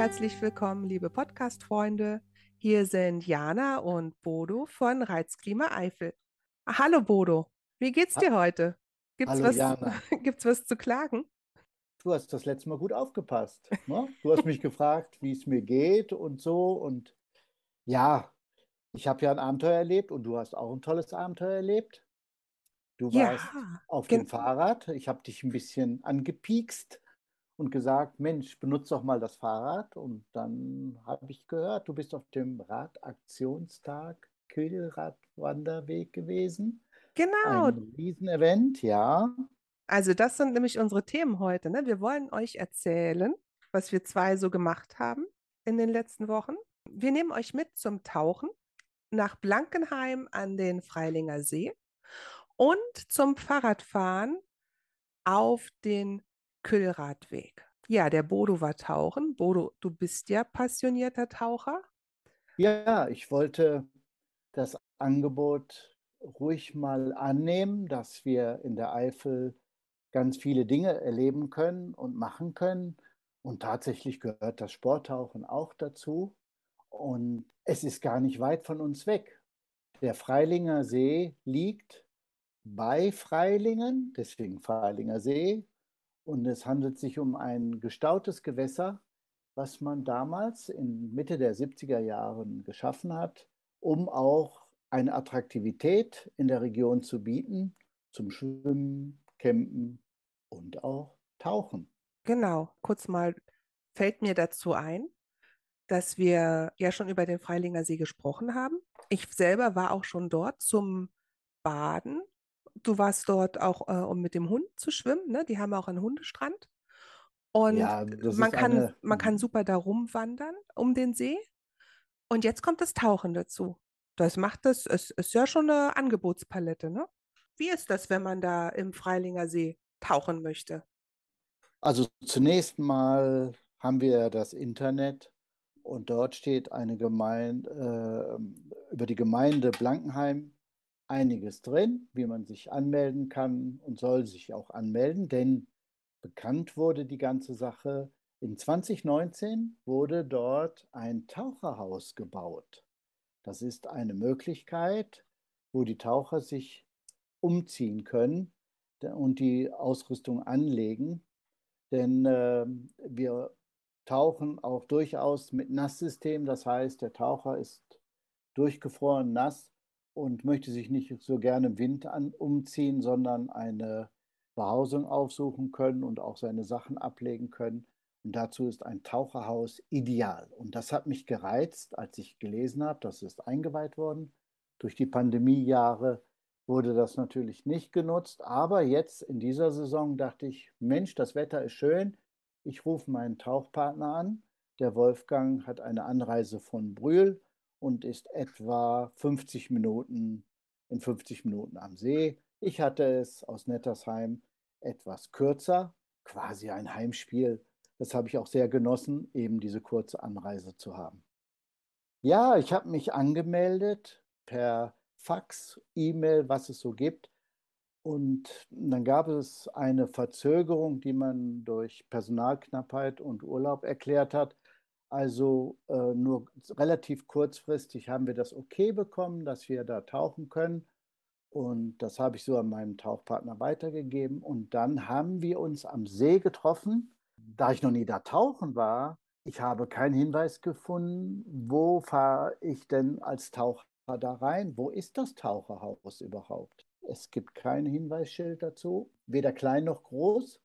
herzlich 0.00 0.40
willkommen, 0.40 0.88
liebe 0.88 1.10
Podcast-Freunde. 1.10 2.22
Hier 2.56 2.86
sind 2.86 3.26
Jana 3.26 3.76
und 3.76 4.18
Bodo 4.22 4.64
von 4.64 5.02
Reizklima 5.02 5.72
Eifel. 5.72 6.14
Hallo 6.66 7.02
Bodo, 7.02 7.50
wie 7.80 7.92
geht's 7.92 8.14
dir 8.14 8.34
heute? 8.34 8.78
Gibt's 9.18 9.34
Hallo 9.34 9.44
was, 9.44 9.56
Jana, 9.56 9.92
gibt's 10.22 10.46
was 10.46 10.64
zu 10.64 10.76
klagen? 10.76 11.26
du 12.02 12.14
hast 12.14 12.32
das 12.32 12.46
letzte 12.46 12.70
Mal 12.70 12.78
gut 12.78 12.94
aufgepasst. 12.94 13.68
Ne? 13.86 14.08
Du 14.22 14.32
hast 14.32 14.46
mich 14.46 14.62
gefragt, 14.62 15.18
wie 15.20 15.32
es 15.32 15.46
mir 15.46 15.60
geht 15.60 16.14
und 16.14 16.40
so. 16.40 16.72
Und 16.72 17.14
ja, 17.84 18.32
ich 18.94 19.06
habe 19.06 19.22
ja 19.26 19.32
ein 19.32 19.38
Abenteuer 19.38 19.76
erlebt 19.80 20.12
und 20.12 20.22
du 20.22 20.38
hast 20.38 20.54
auch 20.54 20.72
ein 20.72 20.80
tolles 20.80 21.12
Abenteuer 21.12 21.56
erlebt. 21.56 22.02
Du 22.96 23.10
Ja, 23.10 23.32
warst 23.32 23.48
auf 23.86 24.08
dem 24.08 24.26
Fahrrad. 24.26 24.88
Ich 24.88 25.08
habe 25.08 25.22
dich 25.22 25.42
ein 25.42 25.50
bisschen 25.50 26.02
angepiekst 26.04 27.02
und 27.60 27.70
gesagt, 27.70 28.18
Mensch, 28.18 28.58
benutze 28.58 28.94
doch 28.94 29.02
mal 29.02 29.20
das 29.20 29.36
Fahrrad. 29.36 29.94
Und 29.94 30.24
dann 30.32 30.98
habe 31.04 31.30
ich 31.30 31.46
gehört, 31.46 31.86
du 31.86 31.92
bist 31.92 32.14
auf 32.14 32.26
dem 32.30 32.58
Radaktionstag 32.62 34.16
Kühlradwanderweg 34.48 36.10
gewesen. 36.10 36.82
genau. 37.14 37.66
Ein 37.66 37.92
Riesenevent, 37.98 38.80
ja. 38.80 39.36
Also 39.86 40.14
das 40.14 40.38
sind 40.38 40.54
nämlich 40.54 40.78
unsere 40.78 41.04
Themen 41.04 41.38
heute. 41.38 41.68
Ne? 41.68 41.84
Wir 41.84 42.00
wollen 42.00 42.32
euch 42.32 42.56
erzählen, 42.56 43.34
was 43.72 43.92
wir 43.92 44.04
zwei 44.04 44.36
so 44.36 44.48
gemacht 44.48 44.98
haben 44.98 45.26
in 45.66 45.76
den 45.76 45.90
letzten 45.90 46.28
Wochen. 46.28 46.54
Wir 46.90 47.12
nehmen 47.12 47.30
euch 47.30 47.52
mit 47.52 47.76
zum 47.76 48.02
Tauchen 48.02 48.48
nach 49.10 49.36
Blankenheim 49.36 50.28
an 50.32 50.56
den 50.56 50.80
Freilinger 50.80 51.42
See 51.42 51.74
und 52.56 52.96
zum 53.08 53.36
Fahrradfahren 53.36 54.38
auf 55.24 55.68
den 55.84 56.22
Kühlradweg. 56.62 57.66
Ja, 57.88 58.10
der 58.10 58.22
Bodo 58.22 58.60
war 58.60 58.76
tauchen. 58.76 59.34
Bodo, 59.36 59.72
du 59.80 59.90
bist 59.90 60.28
ja 60.28 60.44
passionierter 60.44 61.28
Taucher. 61.28 61.82
Ja, 62.56 63.08
ich 63.08 63.30
wollte 63.30 63.88
das 64.52 64.76
Angebot 64.98 65.96
ruhig 66.20 66.74
mal 66.74 67.14
annehmen, 67.14 67.88
dass 67.88 68.24
wir 68.24 68.60
in 68.64 68.76
der 68.76 68.94
Eifel 68.94 69.58
ganz 70.12 70.36
viele 70.36 70.66
Dinge 70.66 71.00
erleben 71.00 71.50
können 71.50 71.94
und 71.94 72.14
machen 72.14 72.54
können. 72.54 72.96
Und 73.42 73.62
tatsächlich 73.62 74.20
gehört 74.20 74.60
das 74.60 74.72
Sporttauchen 74.72 75.44
auch 75.44 75.72
dazu. 75.74 76.36
Und 76.90 77.46
es 77.64 77.84
ist 77.84 78.02
gar 78.02 78.20
nicht 78.20 78.40
weit 78.40 78.66
von 78.66 78.80
uns 78.80 79.06
weg. 79.06 79.40
Der 80.02 80.14
Freilinger 80.14 80.84
See 80.84 81.36
liegt 81.44 82.04
bei 82.64 83.12
Freilingen, 83.12 84.12
deswegen 84.16 84.60
Freilinger 84.60 85.20
See. 85.20 85.66
Und 86.30 86.46
es 86.46 86.64
handelt 86.64 86.96
sich 86.96 87.18
um 87.18 87.34
ein 87.34 87.80
gestautes 87.80 88.44
Gewässer, 88.44 89.02
was 89.56 89.80
man 89.80 90.04
damals 90.04 90.68
in 90.68 91.12
Mitte 91.12 91.38
der 91.38 91.56
70er 91.56 91.98
Jahren 91.98 92.62
geschaffen 92.62 93.12
hat, 93.12 93.48
um 93.80 94.08
auch 94.08 94.68
eine 94.90 95.12
Attraktivität 95.12 96.30
in 96.36 96.46
der 96.46 96.62
Region 96.62 97.02
zu 97.02 97.24
bieten, 97.24 97.74
zum 98.12 98.30
Schwimmen, 98.30 99.20
Campen 99.38 100.04
und 100.50 100.84
auch 100.84 101.16
Tauchen. 101.40 101.90
Genau, 102.22 102.70
kurz 102.80 103.08
mal 103.08 103.34
fällt 103.96 104.22
mir 104.22 104.34
dazu 104.34 104.72
ein, 104.72 105.08
dass 105.88 106.16
wir 106.16 106.72
ja 106.76 106.92
schon 106.92 107.08
über 107.08 107.26
den 107.26 107.40
Freilinger 107.40 107.84
See 107.84 107.96
gesprochen 107.96 108.54
haben. 108.54 108.78
Ich 109.08 109.26
selber 109.34 109.74
war 109.74 109.90
auch 109.90 110.04
schon 110.04 110.28
dort 110.28 110.62
zum 110.62 111.08
Baden. 111.64 112.22
Du 112.82 112.98
warst 112.98 113.28
dort 113.28 113.60
auch, 113.60 113.88
äh, 113.88 114.04
um 114.04 114.20
mit 114.20 114.34
dem 114.34 114.48
Hund 114.48 114.66
zu 114.76 114.90
schwimmen, 114.90 115.30
ne? 115.30 115.44
Die 115.44 115.58
haben 115.58 115.74
auch 115.74 115.88
einen 115.88 116.00
Hundestrand. 116.00 116.68
Und 117.52 117.78
Ja, 117.78 118.04
man 118.04 118.50
kann, 118.52 118.72
eine, 118.72 118.96
man 119.02 119.18
kann 119.18 119.38
super 119.38 119.64
da 119.64 119.76
rumwandern 119.76 120.54
um 120.74 120.94
den 120.94 121.14
See. 121.14 121.36
Und 122.28 122.44
jetzt 122.44 122.62
kommt 122.62 122.80
das 122.80 122.94
Tauchen 122.94 123.34
dazu. 123.34 123.76
Das 124.16 124.36
macht 124.36 124.64
das, 124.64 124.86
es 124.86 125.10
ist 125.10 125.34
ja 125.34 125.46
schon 125.46 125.68
eine 125.68 125.96
Angebotspalette, 125.96 126.90
ne? 126.90 127.08
Wie 127.56 127.70
ist 127.70 127.90
das, 127.90 128.08
wenn 128.08 128.22
man 128.22 128.40
da 128.40 128.68
im 128.68 128.92
Freilinger 128.92 129.48
See 129.48 129.78
tauchen 130.00 130.42
möchte? 130.42 130.84
also 131.80 132.06
zunächst 132.24 132.78
mal 132.78 133.52
haben 133.78 134.00
wir 134.00 134.30
das 134.30 134.52
Internet 134.52 135.32
und 135.82 136.10
dort 136.10 136.34
steht 136.34 136.72
eine 136.72 136.96
Gemeinde, 136.96 138.38
äh, 138.40 138.92
über 138.92 139.06
die 139.06 139.14
Gemeinde 139.14 139.70
Blankenheim 139.70 140.54
einiges 141.10 141.60
drin, 141.60 142.08
wie 142.12 142.26
man 142.26 142.46
sich 142.46 142.72
anmelden 142.72 143.28
kann 143.28 143.80
und 143.84 143.98
soll 143.98 144.26
sich 144.26 144.54
auch 144.54 144.70
anmelden, 144.70 145.28
denn 145.28 145.66
bekannt 146.22 146.76
wurde 146.76 147.04
die 147.04 147.18
ganze 147.18 147.54
Sache. 147.54 148.10
In 148.40 148.56
2019 148.56 149.76
wurde 149.84 150.24
dort 150.24 150.86
ein 150.92 151.26
Taucherhaus 151.26 152.14
gebaut. 152.14 152.84
Das 153.42 153.60
ist 153.60 153.88
eine 153.88 154.14
Möglichkeit, 154.14 155.24
wo 155.72 155.84
die 155.84 155.98
Taucher 155.98 156.40
sich 156.40 156.86
umziehen 157.40 158.04
können 158.04 158.52
und 159.00 159.40
die 159.40 159.72
Ausrüstung 159.72 160.42
anlegen. 160.42 161.22
Denn 161.90 162.24
äh, 162.24 162.66
wir 162.98 163.50
tauchen 164.04 164.62
auch 164.62 164.84
durchaus 164.84 165.52
mit 165.52 165.70
Nasssystem. 165.70 166.44
Das 166.44 166.66
heißt, 166.66 167.02
der 167.02 167.12
Taucher 167.12 167.58
ist 167.58 167.82
durchgefroren 168.54 169.32
nass 169.32 169.72
und 170.14 170.44
möchte 170.44 170.70
sich 170.70 170.90
nicht 170.90 171.22
so 171.22 171.38
gerne 171.38 171.68
im 171.68 171.78
Wind 171.78 172.06
an, 172.06 172.32
umziehen, 172.36 173.00
sondern 173.00 173.50
eine 173.50 174.10
Behausung 174.54 175.06
aufsuchen 175.06 175.72
können 175.72 176.02
und 176.02 176.20
auch 176.20 176.36
seine 176.36 176.64
Sachen 176.64 176.98
ablegen 176.98 177.50
können. 177.50 177.86
Und 178.22 178.36
dazu 178.36 178.68
ist 178.68 178.84
ein 178.84 179.02
Taucherhaus 179.02 179.82
ideal. 179.88 180.48
Und 180.58 180.74
das 180.74 180.92
hat 180.92 181.06
mich 181.06 181.26
gereizt, 181.26 181.98
als 181.98 182.18
ich 182.18 182.38
gelesen 182.38 182.82
habe, 182.82 182.98
das 183.00 183.22
ist 183.22 183.46
eingeweiht 183.46 183.96
worden. 183.96 184.32
Durch 184.78 184.94
die 184.94 185.06
Pandemiejahre 185.06 186.22
wurde 186.66 186.94
das 186.94 187.16
natürlich 187.16 187.64
nicht 187.64 187.92
genutzt. 187.92 188.44
Aber 188.44 188.82
jetzt 188.82 189.22
in 189.22 189.40
dieser 189.40 189.70
Saison 189.72 190.16
dachte 190.16 190.46
ich, 190.46 190.70
Mensch, 190.78 191.14
das 191.14 191.34
Wetter 191.34 191.64
ist 191.64 191.72
schön. 191.72 192.16
Ich 192.64 192.84
rufe 192.84 193.10
meinen 193.10 193.38
Tauchpartner 193.38 194.14
an. 194.14 194.42
Der 194.78 194.94
Wolfgang 194.94 195.66
hat 195.66 195.80
eine 195.80 196.04
Anreise 196.04 196.60
von 196.60 196.94
Brühl 196.94 197.40
und 197.80 198.04
ist 198.04 198.30
etwa 198.30 199.10
50 199.16 199.70
Minuten 199.70 200.44
in 200.88 201.00
50 201.00 201.44
Minuten 201.44 201.76
am 201.78 201.96
See. 201.96 202.38
Ich 202.60 202.80
hatte 202.80 203.04
es 203.04 203.42
aus 203.44 203.66
Nettersheim 203.66 204.42
etwas 204.80 205.32
kürzer, 205.32 205.94
quasi 206.24 206.70
ein 206.70 206.94
Heimspiel. 206.94 207.64
Das 207.98 208.14
habe 208.14 208.28
ich 208.28 208.38
auch 208.38 208.46
sehr 208.46 208.68
genossen, 208.68 209.30
eben 209.34 209.60
diese 209.60 209.80
kurze 209.80 210.22
Anreise 210.22 210.76
zu 210.76 210.96
haben. 210.96 211.22
Ja, 212.22 212.56
ich 212.58 212.72
habe 212.72 212.88
mich 212.88 213.14
angemeldet 213.14 214.22
per 214.46 214.94
Fax, 215.16 215.80
E-Mail, 215.94 216.48
was 216.48 216.68
es 216.68 216.80
so 216.80 216.92
gibt. 216.92 217.30
Und 218.02 218.66
dann 218.70 219.04
gab 219.04 219.28
es 219.28 219.68
eine 219.68 220.08
Verzögerung, 220.08 221.00
die 221.00 221.12
man 221.12 221.64
durch 221.64 222.06
Personalknappheit 222.08 223.20
und 223.20 223.42
Urlaub 223.42 223.84
erklärt 223.84 224.32
hat. 224.32 224.56
Also 225.10 225.76
äh, 225.88 226.14
nur 226.14 226.46
relativ 226.70 227.26
kurzfristig 227.26 228.08
haben 228.08 228.26
wir 228.26 228.34
das 228.34 228.54
okay 228.54 228.92
bekommen, 228.92 229.44
dass 229.44 229.68
wir 229.68 229.84
da 229.84 230.02
tauchen 230.02 230.48
können. 230.48 230.86
Und 231.50 231.98
das 231.98 232.20
habe 232.20 232.36
ich 232.36 232.44
so 232.44 232.56
an 232.56 232.68
meinen 232.68 232.96
Tauchpartner 232.96 233.58
weitergegeben. 233.58 234.40
Und 234.40 234.72
dann 234.72 235.08
haben 235.08 235.42
wir 235.42 235.58
uns 235.58 235.84
am 235.84 236.06
See 236.06 236.38
getroffen. 236.38 237.14
Da 237.36 237.72
ich 237.72 237.82
noch 237.82 237.90
nie 237.90 238.04
da 238.04 238.20
tauchen 238.20 238.76
war, 238.76 239.18
ich 239.42 239.60
habe 239.60 239.88
keinen 239.88 240.14
Hinweis 240.14 240.60
gefunden, 240.60 241.44
wo 241.68 242.00
fahre 242.00 242.56
ich 242.60 242.86
denn 242.86 243.20
als 243.20 243.50
Taucher 243.50 243.82
da 244.18 244.34
rein? 244.34 244.76
Wo 244.76 244.90
ist 244.90 245.18
das 245.18 245.34
Taucherhaus 245.34 246.20
überhaupt? 246.20 246.86
Es 247.02 247.30
gibt 247.30 247.54
kein 247.54 247.86
Hinweisschild 247.86 248.62
dazu, 248.62 249.10
weder 249.26 249.52
klein 249.52 249.84
noch 249.84 250.04
groß. 250.04 250.60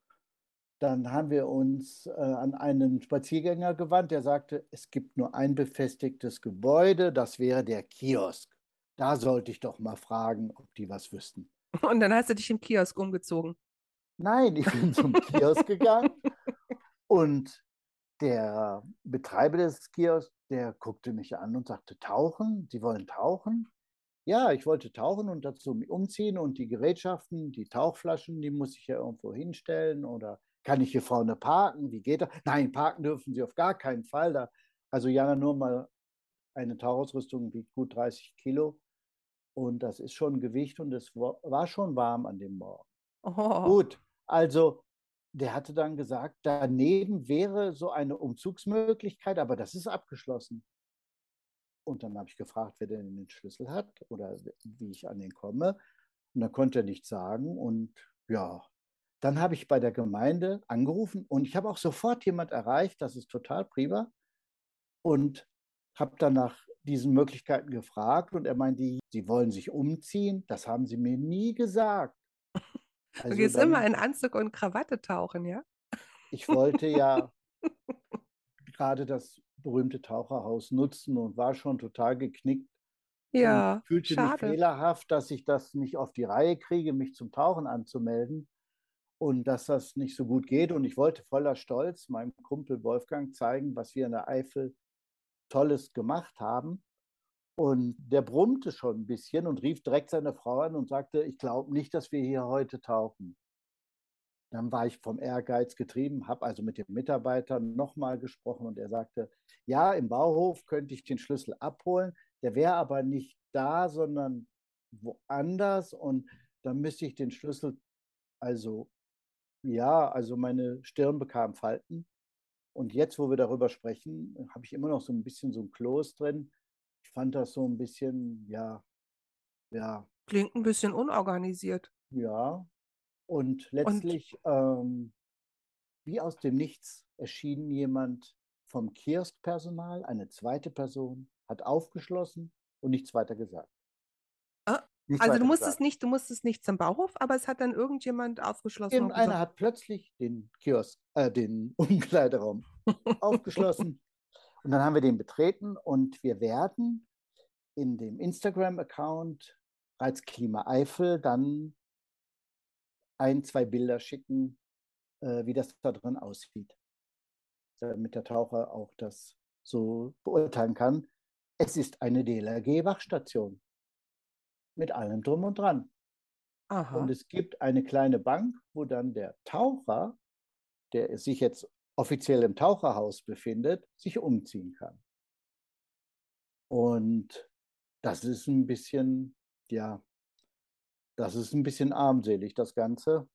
Dann 0.80 1.12
haben 1.12 1.30
wir 1.30 1.48
uns 1.48 2.06
äh, 2.06 2.12
an 2.12 2.54
einen 2.54 3.02
Spaziergänger 3.02 3.74
gewandt, 3.74 4.12
der 4.12 4.22
sagte, 4.22 4.68
es 4.72 4.90
gibt 4.92 5.18
nur 5.18 5.34
ein 5.34 5.56
befestigtes 5.56 6.42
Gebäude, 6.42 7.14
das 7.14 7.40
wäre 7.40 7.64
der 7.64 7.84
Kiosk. 7.84 8.54
Da 8.98 9.16
sollte 9.16 9.52
ich 9.52 9.60
doch 9.60 9.80
mal 9.80 9.96
fragen, 9.96 10.52
ob 10.56 10.74
die 10.76 10.90
was 10.90 11.12
wüssten. 11.12 11.50
Und 11.82 12.00
dann 12.00 12.14
hast 12.14 12.30
du 12.30 12.36
dich 12.36 12.50
im 12.50 12.60
Kiosk 12.60 12.98
umgezogen. 12.98 13.56
Nein, 14.18 14.56
ich 14.56 14.66
bin 14.72 14.94
zum 14.94 15.14
Kiosk 15.14 15.66
gegangen 15.66 16.12
und 17.08 17.64
der 18.22 18.82
Betreiber 19.04 19.58
des 19.58 19.92
Kiosks, 19.92 20.34
der 20.50 20.74
guckte 20.74 21.12
mich 21.12 21.38
an 21.38 21.56
und 21.56 21.68
sagte, 21.68 22.00
tauchen? 22.00 22.68
Sie 22.72 22.82
wollen 22.82 23.08
tauchen? 23.08 23.68
Ja, 24.26 24.52
ich 24.52 24.66
wollte 24.66 24.92
tauchen 24.92 25.30
und 25.30 25.44
dazu 25.44 25.74
mich 25.74 25.90
umziehen 25.90 26.38
und 26.38 26.58
die 26.58 26.68
Gerätschaften, 26.68 27.52
die 27.52 27.66
Tauchflaschen, 27.66 28.42
die 28.42 28.52
muss 28.52 28.78
ich 28.78 28.88
ja 28.88 28.98
irgendwo 28.98 29.34
hinstellen 29.34 30.06
oder 30.06 30.40
kann 30.66 30.82
ich 30.82 30.92
hier 30.92 31.02
vorne 31.02 31.36
parken? 31.36 31.92
Wie 31.92 32.02
geht 32.02 32.22
das? 32.22 32.30
Nein, 32.44 32.72
parken 32.72 33.04
dürfen 33.04 33.34
Sie 33.34 33.42
auf 33.44 33.56
gar 33.56 33.78
keinen 33.78 34.04
Fall. 34.04 34.34
Da, 34.34 34.50
also 34.92 35.08
Jana, 35.08 35.36
nur 35.36 35.56
mal 35.56 35.88
eine 36.56 36.78
Tauchausrüstung 36.78 37.54
wiegt 37.54 37.74
gut 37.74 37.96
30 37.96 38.36
Kilo 38.38 38.80
und 39.54 39.80
das 39.80 40.00
ist 40.00 40.14
schon 40.14 40.42
Gewicht 40.42 40.80
und 40.80 40.92
es 40.94 41.16
war 41.16 41.68
schon 41.68 41.96
warm 41.96 42.26
an 42.26 42.40
dem 42.40 42.58
Morgen. 42.58 42.88
Oh, 43.24 43.64
Gut, 43.64 44.02
also 44.28 44.84
der 45.34 45.54
hatte 45.54 45.74
dann 45.74 45.98
gesagt, 45.98 46.38
daneben 46.44 47.28
wäre 47.28 47.74
so 47.74 47.92
eine 47.92 48.18
Umzugsmöglichkeit, 48.18 49.38
aber 49.38 49.56
das 49.56 49.76
ist 49.76 49.88
abgeschlossen. 49.88 50.64
Und 51.86 52.04
dann 52.04 52.18
habe 52.18 52.30
ich 52.30 52.38
gefragt, 52.38 52.76
wer 52.80 52.88
denn 52.88 53.16
den 53.16 53.30
Schlüssel 53.30 53.70
hat 53.70 53.94
oder 54.10 54.38
wie 54.64 54.92
ich 54.92 55.08
an 55.08 55.20
den 55.20 55.34
komme. 55.34 55.78
Und 56.34 56.42
dann 56.42 56.52
konnte 56.52 56.80
er 56.80 56.84
nichts 56.84 57.10
sagen. 57.10 57.58
Und 57.58 57.94
ja, 58.28 58.64
dann 59.22 59.40
habe 59.40 59.54
ich 59.54 59.68
bei 59.68 59.80
der 59.80 59.92
Gemeinde 59.92 60.62
angerufen 60.68 61.26
und 61.30 61.48
ich 61.48 61.56
habe 61.56 61.70
auch 61.70 61.78
sofort 61.78 62.26
jemand 62.26 62.52
erreicht, 62.52 63.02
das 63.02 63.16
ist 63.16 63.30
total 63.30 63.66
prima. 63.66 64.12
Und 65.02 65.48
habe 65.96 66.16
dann 66.18 66.34
nach 66.34 66.60
diesen 66.84 67.14
Möglichkeiten 67.14 67.70
gefragt 67.70 68.34
und 68.34 68.46
er 68.46 68.56
meinte, 68.56 69.00
sie 69.12 69.28
wollen 69.28 69.52
sich 69.52 69.72
umziehen. 69.72 70.44
Das 70.48 70.68
haben 70.68 70.86
sie 70.86 70.98
mir 70.98 71.18
nie 71.18 71.54
gesagt. 71.54 72.18
Also 73.18 73.30
du 73.30 73.36
gehst 73.38 73.56
dann, 73.56 73.70
immer 73.70 73.88
in 73.88 73.96
Anzug 73.96 74.36
und 74.36 74.52
Krawatte 74.52 75.00
tauchen, 75.00 75.46
ja? 75.46 75.64
Ich 76.32 76.50
wollte 76.50 76.86
ja 76.88 77.32
gerade 78.74 79.06
das 79.06 79.42
berühmte 79.56 80.02
Taucherhaus 80.02 80.72
nutzen 80.72 81.18
und 81.18 81.38
war 81.38 81.54
schon 81.54 81.78
total 81.78 82.18
geknickt. 82.18 82.70
Ja, 83.32 83.76
und 83.76 83.86
fühlte 83.86 84.16
schade. 84.16 84.48
mich 84.48 84.56
fehlerhaft, 84.56 85.10
dass 85.12 85.32
ich 85.32 85.46
das 85.46 85.74
nicht 85.76 85.96
auf 85.96 86.12
die 86.12 86.26
Reihe 86.26 86.58
kriege, 86.58 86.92
mich 86.92 87.14
zum 87.14 87.32
Tauchen 87.32 87.68
anzumelden 87.68 88.50
und 89.18 89.46
dass 89.46 89.66
das 89.66 89.96
nicht 89.96 90.16
so 90.16 90.26
gut 90.26 90.48
geht. 90.48 90.72
Und 90.72 90.84
ich 90.84 90.98
wollte 90.98 91.24
voller 91.24 91.56
Stolz 91.56 92.10
meinem 92.10 92.36
Kumpel 92.44 92.84
Wolfgang 92.84 93.36
zeigen, 93.36 93.76
was 93.76 93.96
wir 93.96 94.06
in 94.06 94.12
der 94.12 94.28
Eifel 94.28 94.76
Tolles 95.50 95.94
gemacht 95.94 96.40
haben. 96.40 96.84
Und 97.58 97.96
der 97.98 98.22
brummte 98.22 98.72
schon 98.72 99.02
ein 99.02 99.08
bisschen 99.08 99.48
und 99.48 99.62
rief 99.62 99.82
direkt 99.82 100.10
seine 100.10 100.34
Frau 100.34 100.62
an 100.62 100.76
und 100.76 100.90
sagte, 100.90 101.24
ich 101.24 101.38
glaube 101.38 101.72
nicht, 101.72 101.94
dass 101.94 102.12
wir 102.12 102.22
hier 102.22 102.46
heute 102.46 102.82
tauchen. 102.82 103.38
Dann 104.52 104.72
war 104.72 104.88
ich 104.88 104.98
vom 104.98 105.20
Ehrgeiz 105.20 105.76
getrieben, 105.76 106.28
habe 106.28 106.46
also 106.46 106.64
mit 106.64 106.78
dem 106.78 106.86
Mitarbeiter 106.90 107.60
nochmal 107.60 108.20
gesprochen 108.20 108.68
und 108.68 108.78
er 108.78 108.90
sagte, 108.90 109.30
ja, 109.66 109.94
im 109.94 110.10
Bauhof 110.10 110.66
könnte 110.66 110.94
ich 110.94 111.04
den 111.04 111.18
Schlüssel 111.18 111.56
abholen, 111.60 112.14
der 112.44 112.56
wäre 112.56 112.74
aber 112.74 113.04
nicht 113.04 113.38
da, 113.54 113.90
sondern 113.90 114.48
woanders 114.92 115.94
und 115.94 116.30
dann 116.64 116.80
müsste 116.80 117.06
ich 117.06 117.16
den 117.16 117.32
Schlüssel, 117.32 117.78
also 118.42 118.90
ja, 119.66 120.10
also 120.12 120.38
meine 120.38 120.84
Stirn 120.84 121.20
bekam 121.20 121.56
Falten. 121.56 122.06
Und 122.74 122.94
jetzt, 122.94 123.18
wo 123.18 123.30
wir 123.30 123.38
darüber 123.38 123.70
sprechen, 123.70 124.36
habe 124.54 124.66
ich 124.66 124.74
immer 124.74 124.90
noch 124.90 125.02
so 125.02 125.14
ein 125.14 125.24
bisschen 125.24 125.52
so 125.54 125.62
ein 125.62 125.72
Kloß 125.72 126.16
drin. 126.16 126.52
Ich 127.04 127.12
fand 127.12 127.34
das 127.34 127.54
so 127.54 127.68
ein 127.68 127.78
bisschen, 127.78 128.46
ja, 128.48 128.84
ja. 129.72 130.08
Klingt 130.28 130.56
ein 130.56 130.64
bisschen 130.64 130.94
unorganisiert. 130.94 131.92
Ja, 132.10 132.68
und 133.28 133.72
letztlich, 133.72 134.38
Und? 134.44 134.52
Ähm, 134.52 135.14
wie 136.06 136.22
aus 136.22 136.38
dem 136.38 136.56
Nichts, 136.56 137.06
erschien 137.18 137.70
jemand 137.70 138.36
vom 138.66 138.94
Kioskpersonal, 138.94 140.04
eine 140.06 140.28
zweite 140.28 140.70
Person, 140.70 141.30
hat 141.48 141.64
aufgeschlossen 141.64 142.52
und 142.82 142.92
nichts 142.92 143.14
weiter 143.14 143.36
gesagt. 143.36 143.75
Ah, 145.12 145.26
also 145.26 145.40
du 145.40 145.46
musstest 145.46 145.80
nicht, 145.80 146.02
du 146.02 146.08
musstest 146.08 146.44
nicht 146.44 146.66
zum 146.66 146.78
Bauhof, 146.78 147.12
aber 147.16 147.36
es 147.36 147.48
hat 147.48 147.62
dann 147.62 147.74
irgendjemand 147.74 148.42
aufgeschlossen. 148.42 148.96
Irgendeiner 148.96 149.38
hat 149.38 149.56
plötzlich 149.56 150.14
den 150.20 150.50
Kiosk, 150.60 151.00
äh, 151.14 151.32
den 151.32 151.74
Umkleideraum 151.78 152.66
aufgeschlossen. 153.20 154.02
Und 154.64 154.72
dann 154.72 154.82
haben 154.82 154.96
wir 154.96 155.02
den 155.02 155.18
betreten 155.18 155.78
und 155.78 156.22
wir 156.24 156.40
werden 156.40 157.08
in 157.76 157.98
dem 157.98 158.20
Instagram-Account 158.20 159.60
Reizklima 160.00 160.66
Eifel 160.66 161.20
dann 161.20 161.76
ein, 163.20 163.44
zwei 163.44 163.64
Bilder 163.64 164.00
schicken, 164.00 164.60
äh, 165.22 165.46
wie 165.46 165.54
das 165.54 165.78
da 165.82 165.92
drin 165.92 166.18
aussieht, 166.18 166.76
damit 167.80 168.16
der 168.16 168.24
Taucher 168.24 168.74
auch 168.74 168.92
das 168.98 169.38
so 169.64 170.16
beurteilen 170.24 170.74
kann. 170.74 171.08
Es 171.60 171.78
ist 171.78 172.02
eine 172.02 172.24
DLRG-Wachstation 172.24 173.62
mit 174.78 174.92
allem 174.92 175.22
drum 175.22 175.44
und 175.44 175.60
dran. 175.60 175.92
Aha. 176.68 176.98
Und 176.98 177.10
es 177.10 177.28
gibt 177.28 177.62
eine 177.62 177.84
kleine 177.84 178.20
Bank, 178.20 178.56
wo 178.74 178.86
dann 178.86 179.14
der 179.14 179.38
Taucher, 179.46 180.18
der 180.94 181.18
sich 181.18 181.40
jetzt 181.40 181.70
offiziell 181.96 182.44
im 182.44 182.56
Taucherhaus 182.56 183.22
befindet, 183.22 183.88
sich 183.96 184.18
umziehen 184.18 184.74
kann. 184.74 185.02
Und 186.70 187.50
das 188.04 188.24
ist 188.24 188.48
ein 188.48 188.66
bisschen, 188.66 189.36
ja, 189.70 190.04
das 191.18 191.36
ist 191.36 191.54
ein 191.54 191.64
bisschen 191.64 191.94
armselig, 191.94 192.54
das 192.54 192.74
Ganze. 192.74 193.30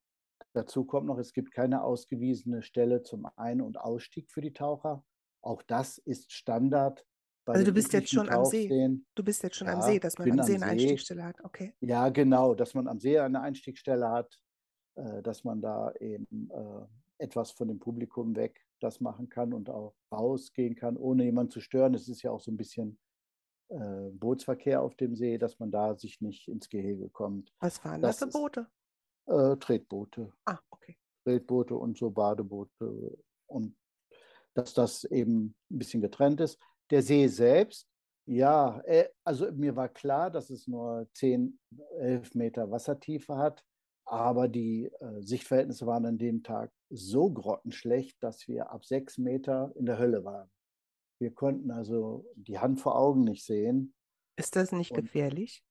Dazu 0.53 0.85
kommt 0.85 1.07
noch, 1.07 1.19
es 1.19 1.33
gibt 1.33 1.53
keine 1.53 1.83
ausgewiesene 1.83 2.63
Stelle 2.63 3.03
zum 3.03 3.27
Ein- 3.37 3.63
und 3.63 3.79
Ausstieg 3.79 4.31
für 4.31 4.41
die 4.41 4.53
Taucher. 4.53 5.05
Auch 5.43 5.63
das 5.63 5.99
ist 5.99 6.33
Standard. 6.33 7.07
Also 7.47 7.65
du 7.65 7.73
bist 7.73 7.93
jetzt 7.93 8.11
schon 8.11 8.29
am 8.29 8.45
See. 8.45 8.69
Du 9.15 9.25
bist 9.25 9.43
jetzt 9.43 9.57
schon 9.57 9.69
ja, 9.69 9.75
am 9.75 9.83
See, 9.83 9.99
dass 9.99 10.19
man 10.19 10.31
am 10.31 10.47
See 10.47 10.55
eine 10.55 10.65
See. 10.65 10.71
Einstiegsstelle 10.71 11.25
hat. 11.25 11.45
Okay. 11.45 11.75
Ja, 11.81 12.09
genau, 12.09 12.55
dass 12.55 12.75
man 12.75 12.87
am 12.87 13.01
See 13.01 13.19
eine 13.19 13.41
Einstiegsstelle 13.41 14.11
hat, 14.11 14.39
äh, 14.97 15.23
dass 15.23 15.45
man 15.45 15.61
da 15.61 15.93
eben 16.01 16.51
äh, 16.51 17.25
etwas 17.25 17.51
von 17.51 17.69
dem 17.69 17.79
Publikum 17.79 18.37
weg 18.37 18.65
das 18.81 19.01
machen 19.01 19.29
kann 19.29 19.53
und 19.53 19.69
auch 19.69 19.95
rausgehen 20.11 20.75
kann, 20.75 20.97
ohne 20.97 21.25
jemanden 21.25 21.51
zu 21.51 21.61
stören. 21.61 21.95
Es 21.95 22.09
ist 22.09 22.23
ja 22.23 22.31
auch 22.31 22.41
so 22.41 22.51
ein 22.51 22.57
bisschen 22.57 22.99
äh, 23.69 24.11
Bootsverkehr 24.11 24.83
auf 24.83 24.95
dem 24.97 25.15
See, 25.15 25.39
dass 25.39 25.59
man 25.59 25.71
da 25.71 25.97
sich 25.97 26.21
nicht 26.21 26.49
ins 26.49 26.69
Gehege 26.69 27.09
kommt. 27.11 27.53
Was 27.61 27.85
waren 27.85 28.01
das, 28.01 28.19
das 28.19 28.33
für 28.33 28.39
Boote? 28.39 28.67
Ist, 29.27 29.35
äh, 29.35 29.57
Tretboote. 29.59 30.33
Ah, 30.47 30.59
okay. 30.71 30.97
Tretboote 31.25 31.75
und 31.75 31.99
so 31.99 32.11
Badeboote. 32.11 33.19
Und 33.47 33.77
dass 34.55 34.75
das 34.75 35.05
eben 35.05 35.55
ein 35.71 35.79
bisschen 35.79 36.01
getrennt 36.01 36.41
ist. 36.41 36.59
Der 36.91 37.03
See 37.03 37.27
selbst, 37.29 37.91
ja, 38.27 38.81
äh, 38.85 39.09
also 39.25 39.51
mir 39.53 39.75
war 39.75 39.89
klar, 39.89 40.31
dass 40.31 40.51
es 40.51 40.69
nur 40.69 41.09
10, 41.15 41.59
11 41.99 42.35
Meter 42.35 42.71
Wassertiefe 42.71 43.37
hat. 43.37 43.65
Aber 44.05 44.49
die 44.49 44.91
äh, 45.01 45.23
Sichtverhältnisse 45.23 45.87
waren 45.87 46.05
an 46.07 46.19
dem 46.19 46.43
Tag 46.43 46.73
so 46.91 47.31
grottenschlecht, 47.31 48.21
dass 48.23 48.47
wir 48.49 48.71
ab 48.71 48.85
sechs 48.85 49.19
Meter 49.19 49.73
in 49.77 49.87
der 49.87 49.99
Hölle 49.99 50.25
waren. 50.25 50.51
Wir 51.21 51.33
konnten 51.33 51.71
also 51.71 52.25
die 52.35 52.59
Hand 52.59 52.81
vor 52.81 52.97
Augen 52.97 53.23
nicht 53.23 53.45
sehen. 53.45 53.95
Ist 54.37 54.57
das 54.57 54.73
nicht 54.73 54.93
und, 54.93 55.03
gefährlich? 55.03 55.65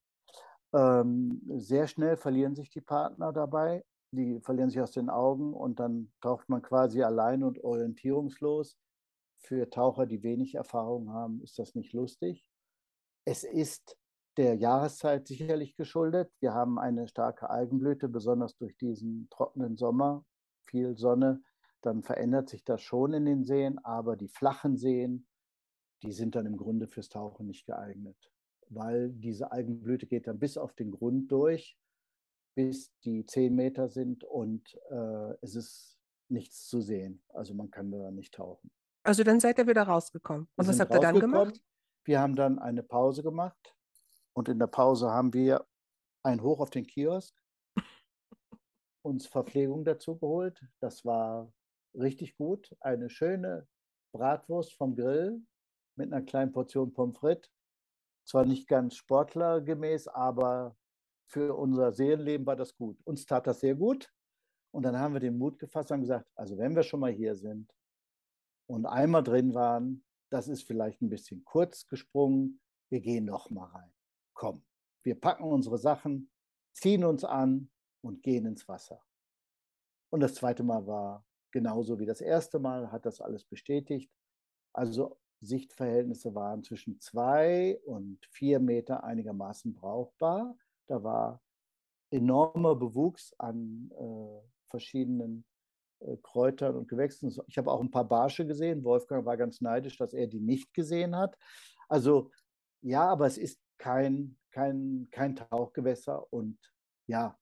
Ähm, 0.73 1.41
sehr 1.57 1.87
schnell 1.87 2.17
verlieren 2.17 2.55
sich 2.55 2.69
die 2.69 2.81
Partner 2.81 3.33
dabei. 3.33 3.83
Die 4.11 4.39
verlieren 4.41 4.69
sich 4.69 4.81
aus 4.81 4.91
den 4.91 5.09
Augen 5.09 5.53
und 5.53 5.79
dann 5.79 6.11
taucht 6.21 6.49
man 6.49 6.61
quasi 6.61 7.03
allein 7.03 7.43
und 7.43 7.63
orientierungslos. 7.63 8.77
Für 9.39 9.69
Taucher, 9.69 10.05
die 10.05 10.21
wenig 10.21 10.55
Erfahrung 10.55 11.11
haben, 11.11 11.41
ist 11.41 11.57
das 11.59 11.75
nicht 11.75 11.93
lustig. 11.93 12.45
Es 13.25 13.43
ist 13.43 13.97
der 14.37 14.55
Jahreszeit 14.55 15.27
sicherlich 15.27 15.75
geschuldet. 15.75 16.31
Wir 16.39 16.53
haben 16.53 16.79
eine 16.79 17.07
starke 17.07 17.49
Algenblüte, 17.49 18.07
besonders 18.07 18.55
durch 18.57 18.77
diesen 18.77 19.27
trockenen 19.29 19.75
Sommer, 19.75 20.25
viel 20.65 20.95
Sonne. 20.97 21.43
Dann 21.81 22.03
verändert 22.03 22.49
sich 22.49 22.63
das 22.63 22.81
schon 22.81 23.13
in 23.13 23.25
den 23.25 23.43
Seen, 23.43 23.79
aber 23.79 24.15
die 24.15 24.27
flachen 24.27 24.77
Seen, 24.77 25.27
die 26.03 26.11
sind 26.11 26.35
dann 26.35 26.45
im 26.45 26.57
Grunde 26.57 26.87
fürs 26.87 27.09
Tauchen 27.09 27.47
nicht 27.47 27.65
geeignet, 27.65 28.17
weil 28.69 29.09
diese 29.11 29.51
Algenblüte 29.51 30.05
geht 30.05 30.27
dann 30.27 30.39
bis 30.39 30.57
auf 30.57 30.73
den 30.73 30.91
Grund 30.91 31.31
durch, 31.31 31.77
bis 32.55 32.93
die 32.99 33.25
zehn 33.25 33.55
Meter 33.55 33.89
sind 33.89 34.23
und 34.23 34.77
äh, 34.89 35.33
es 35.41 35.55
ist 35.55 35.97
nichts 36.29 36.67
zu 36.67 36.81
sehen. 36.81 37.21
Also 37.29 37.53
man 37.53 37.71
kann 37.71 37.91
da 37.91 38.11
nicht 38.11 38.33
tauchen. 38.33 38.71
Also 39.03 39.23
dann 39.23 39.39
seid 39.39 39.57
ihr 39.57 39.67
wieder 39.67 39.83
rausgekommen. 39.83 40.47
Und 40.55 40.65
wir 40.65 40.69
was 40.69 40.79
habt 40.79 40.93
ihr 40.93 40.99
dann 40.99 41.19
gemacht? 41.19 41.61
Wir 42.05 42.19
haben 42.19 42.35
dann 42.35 42.59
eine 42.59 42.83
Pause 42.83 43.23
gemacht 43.23 43.75
und 44.33 44.49
in 44.49 44.59
der 44.59 44.67
Pause 44.67 45.11
haben 45.11 45.33
wir 45.33 45.65
ein 46.23 46.41
Hoch 46.41 46.59
auf 46.59 46.69
den 46.69 46.85
Kiosk, 46.85 47.35
uns 49.01 49.27
Verpflegung 49.27 49.85
dazu 49.85 50.17
geholt. 50.17 50.61
Das 50.79 51.05
war 51.05 51.51
richtig 51.93 52.35
gut. 52.37 52.75
Eine 52.79 53.09
schöne 53.09 53.67
Bratwurst 54.11 54.73
vom 54.75 54.95
Grill 54.95 55.41
mit 55.95 56.11
einer 56.11 56.25
kleinen 56.25 56.51
Portion 56.51 56.93
Pommes 56.93 57.17
frites. 57.17 57.51
Zwar 58.25 58.45
nicht 58.45 58.67
ganz 58.67 58.95
sportlergemäß, 58.95 60.07
aber 60.07 60.75
für 61.27 61.55
unser 61.55 61.91
Seelenleben 61.93 62.45
war 62.45 62.55
das 62.55 62.75
gut. 62.75 62.99
Uns 63.05 63.25
tat 63.25 63.47
das 63.47 63.59
sehr 63.59 63.75
gut. 63.75 64.11
Und 64.71 64.83
dann 64.83 64.99
haben 64.99 65.13
wir 65.13 65.19
den 65.19 65.37
Mut 65.37 65.57
gefasst 65.57 65.91
und 65.91 66.01
gesagt, 66.01 66.29
also 66.35 66.57
wenn 66.57 66.75
wir 66.75 66.83
schon 66.83 66.99
mal 66.99 67.11
hier 67.11 67.35
sind 67.35 67.71
und 68.69 68.85
einmal 68.85 69.23
drin 69.23 69.55
waren, 69.55 70.05
das 70.29 70.47
ist 70.47 70.63
vielleicht 70.63 71.01
ein 71.01 71.09
bisschen 71.09 71.43
kurz 71.43 71.87
gesprungen, 71.87 72.61
wir 72.89 73.01
gehen 73.01 73.25
noch 73.25 73.49
mal 73.49 73.65
rein. 73.65 73.91
Komm, 74.33 74.63
wir 75.03 75.19
packen 75.19 75.43
unsere 75.43 75.79
Sachen, 75.79 76.29
ziehen 76.73 77.03
uns 77.03 77.23
an 77.23 77.71
und 78.01 78.21
gehen 78.21 78.45
ins 78.45 78.67
Wasser. 78.67 79.03
Und 80.11 80.19
das 80.19 80.35
zweite 80.35 80.63
Mal 80.63 80.85
war 80.85 81.25
genauso 81.51 81.99
wie 81.99 82.05
das 82.05 82.21
erste 82.21 82.59
Mal, 82.59 82.91
hat 82.91 83.07
das 83.07 83.21
alles 83.21 83.43
bestätigt. 83.43 84.11
Also 84.71 85.19
Sichtverhältnisse 85.41 86.35
waren 86.35 86.63
zwischen 86.63 86.99
zwei 86.99 87.79
und 87.85 88.23
vier 88.27 88.59
Meter 88.59 89.03
einigermaßen 89.03 89.73
brauchbar. 89.73 90.55
Da 90.87 91.03
war 91.03 91.41
enormer 92.11 92.75
Bewuchs 92.75 93.33
an 93.39 93.91
äh, 93.97 94.47
verschiedenen 94.69 95.43
Kräutern 96.23 96.75
und 96.75 96.87
Gewächsen. 96.87 97.35
Ich 97.47 97.57
habe 97.57 97.71
auch 97.71 97.81
ein 97.81 97.91
paar 97.91 98.07
Barsche 98.07 98.45
gesehen. 98.45 98.83
Wolfgang 98.83 99.25
war 99.25 99.37
ganz 99.37 99.61
neidisch, 99.61 99.97
dass 99.97 100.13
er 100.13 100.27
die 100.27 100.39
nicht 100.39 100.73
gesehen 100.73 101.15
hat. 101.15 101.37
Also 101.87 102.31
ja, 102.81 103.07
aber 103.07 103.25
es 103.27 103.37
ist 103.37 103.59
kein, 103.77 104.37
kein, 104.51 105.07
kein 105.11 105.35
Tauchgewässer. 105.35 106.31
Und 106.31 106.57
ja, 107.07 107.37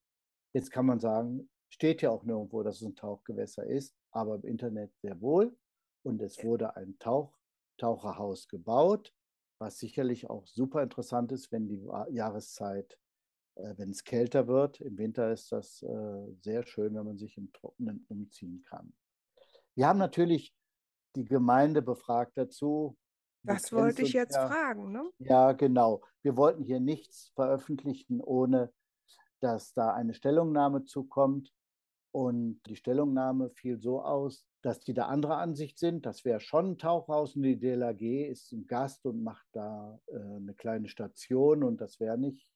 jetzt 0.53 0.71
kann 0.71 0.85
man 0.85 0.99
sagen, 0.99 1.49
steht 1.69 2.01
ja 2.01 2.09
auch 2.09 2.23
nirgendwo, 2.23 2.63
dass 2.63 2.77
es 2.77 2.87
ein 2.87 2.95
Tauchgewässer 2.95 3.65
ist, 3.65 3.95
aber 4.11 4.35
im 4.35 4.43
Internet 4.43 4.91
sehr 5.01 5.19
wohl. 5.21 5.55
Und 6.03 6.21
es 6.21 6.43
wurde 6.43 6.75
ein 6.75 6.97
Tauch, 6.99 7.37
Taucherhaus 7.77 8.47
gebaut, 8.47 9.13
was 9.59 9.77
sicherlich 9.77 10.29
auch 10.29 10.47
super 10.47 10.81
interessant 10.81 11.31
ist, 11.31 11.51
wenn 11.51 11.67
die 11.67 11.87
Jahreszeit 12.09 12.93
äh, 12.93 13.06
wenn 13.77 13.91
es 13.91 14.03
kälter 14.03 14.47
wird. 14.47 14.79
Im 14.81 14.97
Winter 14.97 15.31
ist 15.31 15.51
das 15.51 15.81
äh, 15.83 16.33
sehr 16.41 16.63
schön, 16.65 16.95
wenn 16.95 17.05
man 17.05 17.17
sich 17.17 17.37
im 17.37 17.51
Trockenen 17.53 18.05
umziehen 18.07 18.63
kann. 18.67 18.93
Wir 19.75 19.87
haben 19.87 19.99
natürlich 19.99 20.55
die 21.15 21.25
Gemeinde 21.25 21.81
befragt 21.81 22.33
dazu. 22.35 22.97
Das 23.43 23.71
wollte 23.71 24.01
ich 24.01 24.13
jetzt 24.13 24.35
ja, 24.35 24.47
fragen. 24.47 24.91
Ne? 24.91 25.09
Ja, 25.19 25.53
genau. 25.53 26.01
Wir 26.21 26.35
wollten 26.35 26.63
hier 26.63 26.79
nichts 26.79 27.31
veröffentlichen, 27.35 28.21
ohne 28.21 28.73
dass 29.39 29.73
da 29.73 29.93
eine 29.93 30.13
Stellungnahme 30.13 30.83
zukommt. 30.83 31.53
Und 32.11 32.61
die 32.65 32.75
Stellungnahme 32.75 33.51
fiel 33.51 33.79
so 33.79 34.01
aus, 34.01 34.45
dass 34.63 34.79
die 34.79 34.93
da 34.93 35.07
anderer 35.07 35.37
Ansicht 35.37 35.77
sind. 35.77 36.05
Das 36.05 36.25
wäre 36.25 36.39
schon 36.39 36.71
ein 36.71 36.77
Tauchhaus 36.77 37.35
und 37.35 37.43
die 37.43 37.59
DLAG 37.59 38.01
ist 38.01 38.51
ein 38.51 38.65
Gast 38.65 39.05
und 39.05 39.23
macht 39.23 39.45
da 39.51 39.99
äh, 40.07 40.17
eine 40.17 40.53
kleine 40.55 40.89
Station 40.89 41.63
und 41.63 41.79
das 41.79 41.99
wäre 41.99 42.17
nicht 42.17 42.47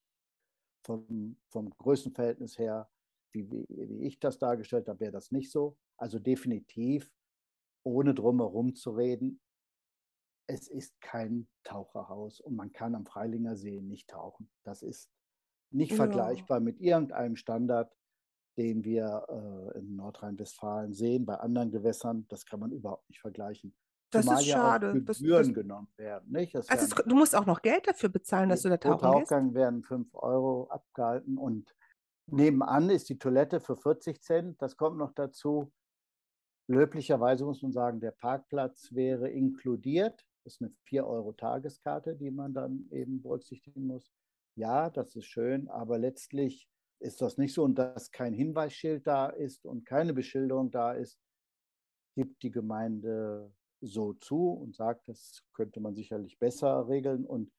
vom, 0.84 1.38
vom 1.50 1.70
Größenverhältnis 1.70 2.58
her, 2.58 2.90
wie, 3.34 3.50
wie, 3.50 4.06
ich 4.06 4.20
das 4.20 4.40
dargestellt 4.40 4.88
habe, 4.88 5.00
wäre 5.00 5.12
das 5.12 5.32
nicht 5.32 5.52
so. 5.52 5.78
Also 5.98 6.20
definitiv, 6.20 7.12
ohne 7.84 8.14
drumherum 8.14 8.76
zu 8.76 8.92
reden, 8.92 9.42
es 10.48 10.68
ist 10.68 11.00
kein 11.02 11.48
Taucherhaus 11.64 12.42
und 12.42 12.56
man 12.56 12.74
kann 12.74 12.96
am 12.96 13.06
Freilinger 13.06 13.56
See 13.56 13.82
nicht 13.82 14.10
tauchen. 14.10 14.52
Das 14.64 14.82
ist 14.82 15.10
nicht 15.72 15.92
ja. 15.92 15.98
vergleichbar 15.98 16.60
mit 16.60 16.80
irgendeinem 16.82 17.36
Standard, 17.36 17.96
den 18.58 18.84
wir 18.84 19.26
äh, 19.30 19.80
in 19.80 19.96
Nordrhein-Westfalen 19.96 20.94
sehen, 20.94 21.26
bei 21.26 21.36
anderen 21.36 21.72
Gewässern. 21.72 22.26
Das 22.28 22.46
kann 22.46 22.60
man 22.60 22.72
überhaupt 22.72 23.08
nicht 23.10 23.22
vergleichen. 23.22 23.74
Das 24.12 24.26
Zumal 24.26 24.42
ist 24.42 24.48
ja 24.48 24.58
schade. 24.58 24.88
Gebühren 24.94 25.06
das, 25.06 25.20
das, 25.20 25.54
genommen 25.54 25.88
werden. 25.96 26.32
Nicht? 26.32 26.54
Das 26.54 26.70
also 26.70 26.86
es, 26.86 27.06
du 27.06 27.16
musst 27.16 27.36
auch 27.36 27.46
noch 27.46 27.62
Geld 27.62 27.88
dafür 27.88 28.10
bezahlen, 28.10 28.50
dass 28.50 28.62
du 28.62 28.70
da 28.70 28.78
tauchen 28.78 29.00
Pro 29.00 29.20
Tauchgang 29.20 29.46
gehst? 29.46 29.56
werden 29.56 29.84
5 29.84 30.14
Euro 30.16 30.68
abgehalten 30.70 31.38
und 31.38 31.74
nebenan 32.28 32.90
ist 32.90 33.10
die 33.10 33.18
Toilette 33.18 33.60
für 33.62 33.78
40 33.78 34.22
Cent. 34.22 34.62
Das 34.62 34.76
kommt 34.76 34.98
noch 34.98 35.14
dazu. 35.14 35.72
Löblicherweise 36.68 37.46
muss 37.46 37.62
man 37.62 37.72
sagen, 37.72 38.00
der 38.00 38.12
Parkplatz 38.12 38.94
wäre 38.94 39.30
inkludiert. 39.30 40.26
Das 40.44 40.56
ist 40.56 40.62
eine 40.62 40.72
4 40.86 41.08
Euro 41.08 41.32
Tageskarte, 41.34 42.16
die 42.16 42.32
man 42.32 42.54
dann 42.54 42.88
eben 42.92 43.22
berücksichtigen 43.22 43.88
muss. 43.88 44.12
Ja, 44.56 44.90
das 44.90 45.16
ist 45.16 45.26
schön, 45.26 45.70
aber 45.70 45.98
letztlich 45.98 46.70
ist 47.00 47.22
das 47.22 47.38
nicht 47.38 47.54
so. 47.54 47.64
Und 47.64 47.76
dass 47.76 48.12
kein 48.12 48.34
Hinweisschild 48.34 49.08
da 49.08 49.28
ist 49.28 49.66
und 49.66 49.86
keine 49.86 50.14
Beschilderung 50.14 50.72
da 50.72 50.94
ist, 50.94 51.18
gibt 52.16 52.44
die 52.44 52.52
Gemeinde 52.52 53.54
so 53.82 54.14
zu 54.14 54.52
und 54.52 54.76
sagt, 54.76 55.08
das 55.08 55.44
könnte 55.54 55.80
man 55.80 55.96
sicherlich 55.96 56.38
besser 56.38 56.88
regeln. 56.88 57.26
Und 57.26 57.52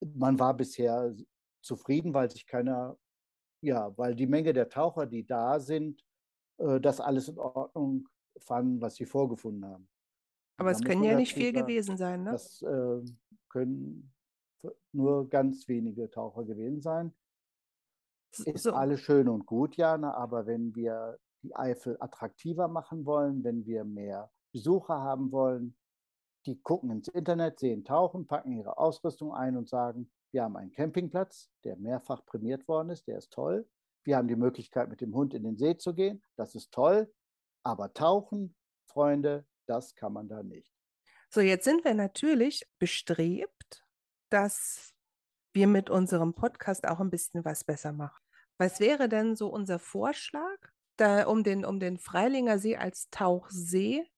man 0.00 0.38
war 0.38 0.54
bisher 0.54 1.14
zufrieden, 1.62 2.14
weil 2.14 2.30
sich 2.30 2.46
keiner, 2.46 2.98
ja, 3.62 3.96
weil 3.96 4.14
die 4.14 4.26
Menge 4.26 4.52
der 4.52 4.68
Taucher, 4.68 5.06
die 5.06 5.26
da 5.26 5.60
sind, 5.60 6.04
äh, 6.58 6.80
das 6.80 7.00
alles 7.00 7.28
in 7.28 7.38
Ordnung 7.38 8.08
fanden, 8.38 8.80
was 8.80 8.96
sie 8.96 9.06
vorgefunden 9.06 9.64
haben. 9.66 9.88
Aber 10.56 10.70
es 10.70 10.82
können 10.82 11.04
ja 11.04 11.16
nicht 11.16 11.34
viel 11.34 11.52
gewesen 11.52 11.96
sein, 11.96 12.24
ne? 12.24 12.32
Das 12.32 12.62
äh, 12.62 13.02
können 13.48 14.12
nur 14.92 15.28
ganz 15.28 15.68
wenige 15.68 16.08
Taucher 16.10 16.44
gewesen 16.44 16.80
sein. 16.80 17.12
Ist 18.30 18.64
so. 18.64 18.72
alles 18.72 19.00
schön 19.00 19.28
und 19.28 19.46
gut, 19.46 19.76
Jana, 19.76 20.14
aber 20.14 20.46
wenn 20.46 20.74
wir 20.74 21.18
die 21.42 21.54
Eifel 21.54 21.96
attraktiver 22.00 22.68
machen 22.68 23.04
wollen, 23.04 23.44
wenn 23.44 23.64
wir 23.66 23.84
mehr 23.84 24.30
Besucher 24.54 25.00
haben 25.00 25.32
wollen, 25.32 25.76
die 26.46 26.62
gucken 26.62 26.90
ins 26.92 27.08
Internet, 27.08 27.58
sehen 27.58 27.84
Tauchen, 27.84 28.28
packen 28.28 28.52
ihre 28.52 28.78
Ausrüstung 28.78 29.34
ein 29.34 29.56
und 29.56 29.68
sagen, 29.68 30.12
wir 30.30 30.44
haben 30.44 30.56
einen 30.56 30.70
Campingplatz, 30.70 31.50
der 31.64 31.76
mehrfach 31.76 32.24
prämiert 32.24 32.68
worden 32.68 32.90
ist, 32.90 33.08
der 33.08 33.18
ist 33.18 33.32
toll. 33.32 33.68
Wir 34.04 34.16
haben 34.16 34.28
die 34.28 34.36
Möglichkeit, 34.36 34.88
mit 34.88 35.00
dem 35.00 35.12
Hund 35.12 35.34
in 35.34 35.42
den 35.42 35.56
See 35.56 35.76
zu 35.76 35.92
gehen, 35.92 36.22
das 36.36 36.54
ist 36.54 36.72
toll. 36.72 37.12
Aber 37.64 37.92
tauchen, 37.94 38.54
Freunde, 38.86 39.44
das 39.66 39.96
kann 39.96 40.12
man 40.12 40.28
da 40.28 40.44
nicht. 40.44 40.70
So, 41.30 41.40
jetzt 41.40 41.64
sind 41.64 41.84
wir 41.84 41.94
natürlich 41.94 42.64
bestrebt, 42.78 43.84
dass 44.30 44.94
wir 45.52 45.66
mit 45.66 45.90
unserem 45.90 46.34
Podcast 46.34 46.86
auch 46.86 47.00
ein 47.00 47.10
bisschen 47.10 47.44
was 47.44 47.64
besser 47.64 47.92
machen. 47.92 48.22
Was 48.56 48.78
wäre 48.78 49.08
denn 49.08 49.34
so 49.34 49.48
unser 49.48 49.80
Vorschlag, 49.80 50.58
da, 50.96 51.26
um, 51.26 51.42
den, 51.42 51.64
um 51.64 51.80
den 51.80 51.98
Freilinger 51.98 52.60
See 52.60 52.76
als 52.76 53.10
Tauchsee 53.10 54.08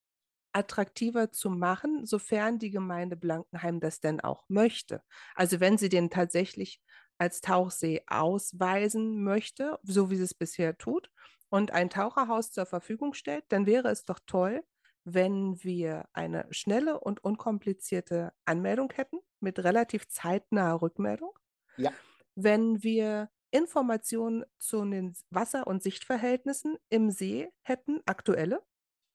attraktiver 0.56 1.32
zu 1.32 1.50
machen, 1.50 2.06
sofern 2.06 2.58
die 2.58 2.70
Gemeinde 2.70 3.14
Blankenheim 3.14 3.78
das 3.78 4.00
denn 4.00 4.20
auch 4.20 4.44
möchte. 4.48 5.02
Also 5.34 5.60
wenn 5.60 5.76
sie 5.76 5.90
den 5.90 6.08
tatsächlich 6.08 6.80
als 7.18 7.42
Tauchsee 7.42 8.02
ausweisen 8.06 9.22
möchte, 9.22 9.78
so 9.82 10.10
wie 10.10 10.16
sie 10.16 10.22
es 10.22 10.34
bisher 10.34 10.78
tut, 10.78 11.10
und 11.48 11.70
ein 11.72 11.90
Taucherhaus 11.90 12.50
zur 12.50 12.66
Verfügung 12.66 13.14
stellt, 13.14 13.44
dann 13.48 13.66
wäre 13.66 13.88
es 13.88 14.04
doch 14.04 14.18
toll, 14.26 14.64
wenn 15.04 15.62
wir 15.62 16.08
eine 16.12 16.46
schnelle 16.50 16.98
und 16.98 17.22
unkomplizierte 17.22 18.32
Anmeldung 18.44 18.90
hätten, 18.94 19.18
mit 19.40 19.62
relativ 19.62 20.08
zeitnaher 20.08 20.82
Rückmeldung. 20.82 21.32
Ja. 21.76 21.92
Wenn 22.34 22.82
wir 22.82 23.30
Informationen 23.50 24.44
zu 24.58 24.84
den 24.84 25.14
Wasser- 25.30 25.66
und 25.66 25.82
Sichtverhältnissen 25.82 26.76
im 26.88 27.10
See 27.10 27.48
hätten, 27.62 28.00
aktuelle, 28.06 28.62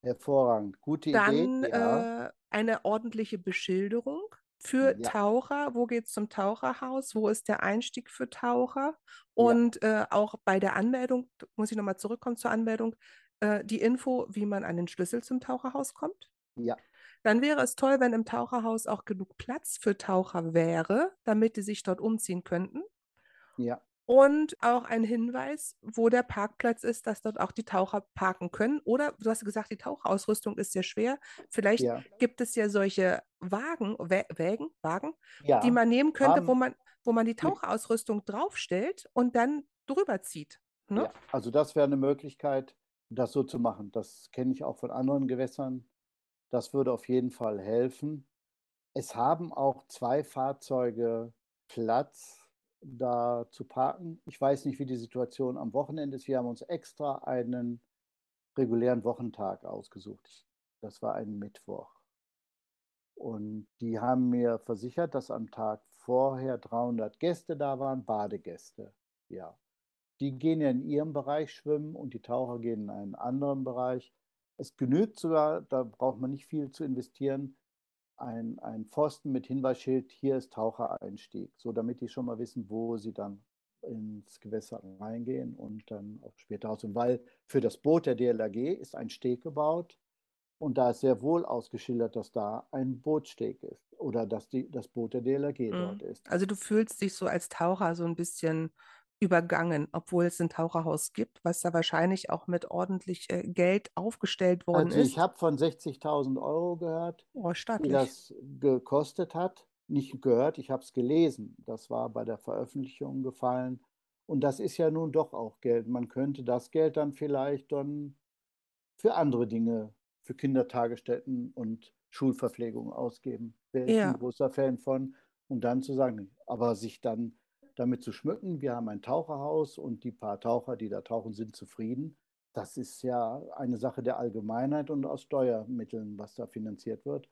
Hervorragend, 0.02 0.82
gute 0.82 1.12
Dann 1.12 1.64
Idee. 1.64 1.70
Ja. 1.70 2.26
äh, 2.26 2.32
eine 2.50 2.86
ordentliche 2.86 3.38
Beschilderung 3.38 4.22
für 4.58 4.96
ja. 4.98 5.10
Taucher. 5.10 5.74
Wo 5.74 5.86
geht 5.86 6.06
es 6.08 6.14
zum 6.14 6.30
Taucherhaus? 6.30 7.16
Wo 7.16 7.30
ist 7.30 7.48
der 7.48 7.64
Einstieg 7.64 8.10
für 8.10 8.30
Taucher? 8.30 8.96
Und 9.34 9.80
ja. 9.82 10.04
äh, 10.04 10.08
auch 10.10 10.36
bei 10.44 10.60
der 10.60 10.76
Anmeldung, 10.76 11.30
muss 11.56 11.72
ich 11.72 11.78
nochmal 11.78 11.98
zurückkommen 11.98 12.38
zur 12.38 12.52
Anmeldung, 12.52 12.96
äh, 13.40 13.64
die 13.64 13.82
Info, 13.82 14.28
wie 14.30 14.46
man 14.46 14.64
an 14.64 14.78
den 14.78 14.88
Schlüssel 14.88 15.24
zum 15.24 15.40
Taucherhaus 15.40 15.94
kommt. 15.94 16.32
Ja. 16.56 16.78
Dann 17.24 17.42
wäre 17.42 17.62
es 17.62 17.76
toll, 17.76 18.00
wenn 18.00 18.14
im 18.14 18.26
Taucherhaus 18.26 18.88
auch 18.88 19.06
genug 19.06 19.38
Platz 19.38 19.78
für 19.78 19.98
Taucher 19.98 20.54
wäre, 20.54 21.12
damit 21.24 21.56
die 21.56 21.62
sich 21.62 21.84
dort 21.84 22.02
umziehen 22.02 22.44
könnten. 22.44 22.82
Ja. 23.58 23.82
Und 24.06 24.56
auch 24.62 24.84
ein 24.84 25.04
Hinweis, 25.04 25.78
wo 25.82 26.10
der 26.10 26.24
Parkplatz 26.24 26.84
ist, 26.84 27.08
dass 27.08 27.22
dort 27.22 27.40
auch 27.40 27.52
die 27.52 27.64
Taucher 27.64 28.02
parken 28.14 28.52
können. 28.52 28.82
Oder 28.84 29.14
du 29.20 29.30
hast 29.30 29.46
gesagt, 29.46 29.72
die 29.72 29.78
Tauchausrüstung 29.78 30.58
ist 30.58 30.74
sehr 30.74 30.84
schwer. 30.84 31.20
Vielleicht 31.50 31.84
ja. 31.84 32.04
gibt 32.20 32.42
es 32.42 32.56
ja 32.56 32.68
solche 32.68 33.22
Wagen, 33.40 33.96
Wä 34.00 34.24
Wägen, 34.36 34.70
Wagen, 34.82 35.14
ja. 35.44 35.60
die 35.62 35.72
man 35.72 35.88
nehmen 35.88 36.14
könnte, 36.14 36.46
wo 36.46 36.56
man, 36.56 36.76
wo 37.04 37.12
man 37.12 37.26
die 37.26 37.36
Tauchausrüstung 37.36 38.26
draufstellt 38.26 39.10
und 39.14 39.36
dann 39.36 39.64
drüber 39.86 40.22
zieht. 40.22 40.60
Ne? 40.90 41.04
Ja. 41.04 41.14
Also 41.32 41.52
das 41.52 41.76
wäre 41.76 41.86
eine 41.86 41.98
Möglichkeit, 41.98 42.76
das 43.10 43.32
so 43.32 43.44
zu 43.44 43.60
machen. 43.60 43.92
Das 43.92 44.30
kenne 44.32 44.54
ich 44.54 44.64
auch 44.64 44.78
von 44.78 44.92
anderen 44.92 45.28
Gewässern. 45.28 45.88
Das 46.50 46.74
würde 46.74 46.92
auf 46.92 47.08
jeden 47.08 47.32
Fall 47.32 47.60
helfen. 47.60 48.28
Es 48.94 49.16
haben 49.16 49.54
auch 49.54 49.88
zwei 49.88 50.24
Fahrzeuge 50.24 51.34
Platz 51.70 52.41
da 52.82 53.48
zu 53.52 53.66
parken. 53.66 54.22
Ich 54.26 54.40
weiß 54.40 54.66
nicht, 54.66 54.80
wie 54.80 54.86
die 54.86 54.98
Situation 54.98 55.58
am 55.58 55.74
Wochenende 55.74 56.18
ist. 56.18 56.28
Wir 56.28 56.38
haben 56.38 56.48
uns 56.48 56.62
extra 56.64 57.20
einen 57.20 57.82
regulären 58.58 59.04
Wochentag 59.04 59.64
ausgesucht. 59.64 60.46
Das 60.82 61.02
war 61.02 61.16
ein 61.16 61.38
Mittwoch. 61.38 61.90
Und 63.16 63.68
die 63.82 64.00
haben 64.00 64.30
mir 64.30 64.58
versichert, 64.60 65.14
dass 65.14 65.30
am 65.30 65.52
Tag 65.52 65.82
vorher 65.92 66.58
300 66.58 67.20
Gäste 67.20 67.56
da 67.56 67.80
waren, 67.80 68.04
Badegäste. 68.04 68.94
Ja. 69.30 69.56
Die 70.20 70.38
gehen 70.38 70.62
ja 70.62 70.70
in 70.70 70.82
ihrem 70.82 71.14
Bereich 71.14 71.54
schwimmen 71.54 71.96
und 71.96 72.14
die 72.14 72.22
Taucher 72.22 72.60
gehen 72.60 72.84
in 72.84 72.90
einen 72.90 73.16
anderen 73.16 73.64
Bereich. 73.64 74.14
Es 74.58 74.76
genügt 74.76 75.20
sogar, 75.20 75.62
da 75.62 75.84
braucht 75.84 76.20
man 76.20 76.32
nicht 76.32 76.48
viel 76.48 76.72
zu 76.72 76.84
investieren, 76.84 77.58
ein, 78.22 78.60
ein 78.60 78.86
Pfosten 78.86 79.32
mit 79.32 79.48
Hinweisschild, 79.48 80.12
hier 80.12 80.38
ist 80.38 80.54
Tauchereinstieg, 80.54 81.52
so 81.58 81.72
damit 81.72 82.02
die 82.02 82.08
schon 82.08 82.26
mal 82.26 82.40
wissen, 82.40 82.70
wo 82.70 82.98
sie 82.98 83.14
dann 83.14 83.44
ins 83.82 84.40
Gewässer 84.40 84.82
reingehen 85.00 85.56
und 85.56 85.90
dann 85.90 86.22
auch 86.24 86.38
später 86.38 86.70
aus. 86.70 86.84
Und 86.84 86.96
weil 86.96 87.24
für 87.46 87.62
das 87.62 87.78
Boot 87.78 88.06
der 88.06 88.16
DLRG 88.16 88.80
ist 88.80 88.96
ein 88.96 89.10
Steg 89.10 89.42
gebaut 89.42 89.98
und 90.60 90.78
da 90.78 90.92
ist 90.92 91.00
sehr 91.00 91.22
wohl 91.22 91.46
ausgeschildert, 91.46 92.16
dass 92.16 92.32
da 92.32 92.68
ein 92.72 93.02
Bootsteg 93.02 93.64
ist 93.64 93.96
oder 93.98 94.28
dass 94.28 94.48
die, 94.50 94.70
das 94.70 94.88
Boot 94.88 95.14
der 95.14 95.22
DLRG 95.22 95.60
mhm. 95.60 95.72
dort 95.72 96.02
ist. 96.04 96.30
Also 96.30 96.46
du 96.46 96.56
fühlst 96.56 97.02
dich 97.02 97.16
so 97.16 97.26
als 97.26 97.50
Taucher 97.50 97.96
so 97.96 98.06
ein 98.06 98.16
bisschen 98.16 98.72
übergangen, 99.22 99.88
obwohl 99.94 100.26
es 100.26 100.42
ein 100.42 100.50
Taucherhaus 100.50 101.14
gibt, 101.14 101.40
was 101.46 101.62
da 101.62 101.74
wahrscheinlich 101.74 102.30
auch 102.30 102.48
mit 102.48 102.70
ordentlich 102.72 103.30
äh, 103.32 103.44
Geld 103.44 103.92
aufgestellt 103.96 104.68
worden 104.68 104.88
Also 104.88 105.00
ist. 105.00 105.08
ich 105.10 105.20
habe 105.20 105.38
von 105.38 105.58
60.000 105.58 106.42
Euro 106.42 106.76
gehört, 106.78 107.26
oh, 107.34 107.50
wie 107.52 107.56
stattlich. 107.56 107.92
das 107.92 108.34
gekostet 108.60 109.36
hat. 109.36 109.68
Nicht 109.88 110.22
gehört, 110.22 110.58
ich 110.58 110.70
habe 110.72 110.82
es 110.84 110.94
gelesen. 110.94 111.56
Das 111.66 111.90
war 111.90 112.10
bei 112.10 112.24
der 112.26 112.38
Veröffentlichung 112.38 113.24
gefallen. 113.24 113.82
Und 114.26 114.42
das 114.42 114.60
ist 114.60 114.78
ja 114.78 114.90
nun 114.90 115.12
doch 115.12 115.34
auch 115.34 115.60
Geld. 115.60 115.88
Man 115.88 116.08
könnte 116.08 116.44
das 116.44 116.72
Geld 116.72 116.96
dann 116.98 117.12
vielleicht 117.14 117.72
dann 117.74 118.16
für 118.98 119.16
andere 119.16 119.48
Dinge, 119.48 119.94
für 120.24 120.34
Kindertagesstätten 120.36 121.52
und 121.54 121.94
Schulverpflegung 122.10 122.94
ausgeben. 122.94 123.56
Wäre 123.74 123.88
ich 123.90 123.96
Ja. 123.98 124.12
ein 124.12 124.20
großer 124.20 124.50
Fan 124.50 124.78
von. 124.78 125.16
Und 125.48 125.62
dann 125.66 125.82
zu 125.82 125.94
sagen, 125.94 126.32
aber 126.48 126.76
sich 126.76 127.02
dann 127.02 127.38
damit 127.82 128.04
zu 128.04 128.12
schmücken, 128.12 128.62
wir 128.62 128.76
haben 128.76 128.88
ein 128.90 129.02
Taucherhaus 129.02 129.78
und 129.78 130.04
die 130.04 130.12
paar 130.12 130.40
Taucher, 130.40 130.78
die 130.78 130.88
da 130.88 131.02
tauchen, 131.02 131.34
sind 131.34 131.56
zufrieden. 131.56 132.16
Das 132.54 132.78
ist 132.78 133.02
ja 133.02 133.42
eine 133.56 133.78
Sache 133.78 134.04
der 134.04 134.18
Allgemeinheit 134.18 134.90
und 134.90 135.06
aus 135.06 135.24
Steuermitteln, 135.24 136.18
was 136.18 136.36
da 136.36 136.46
finanziert 136.46 137.06
wird. 137.06 137.28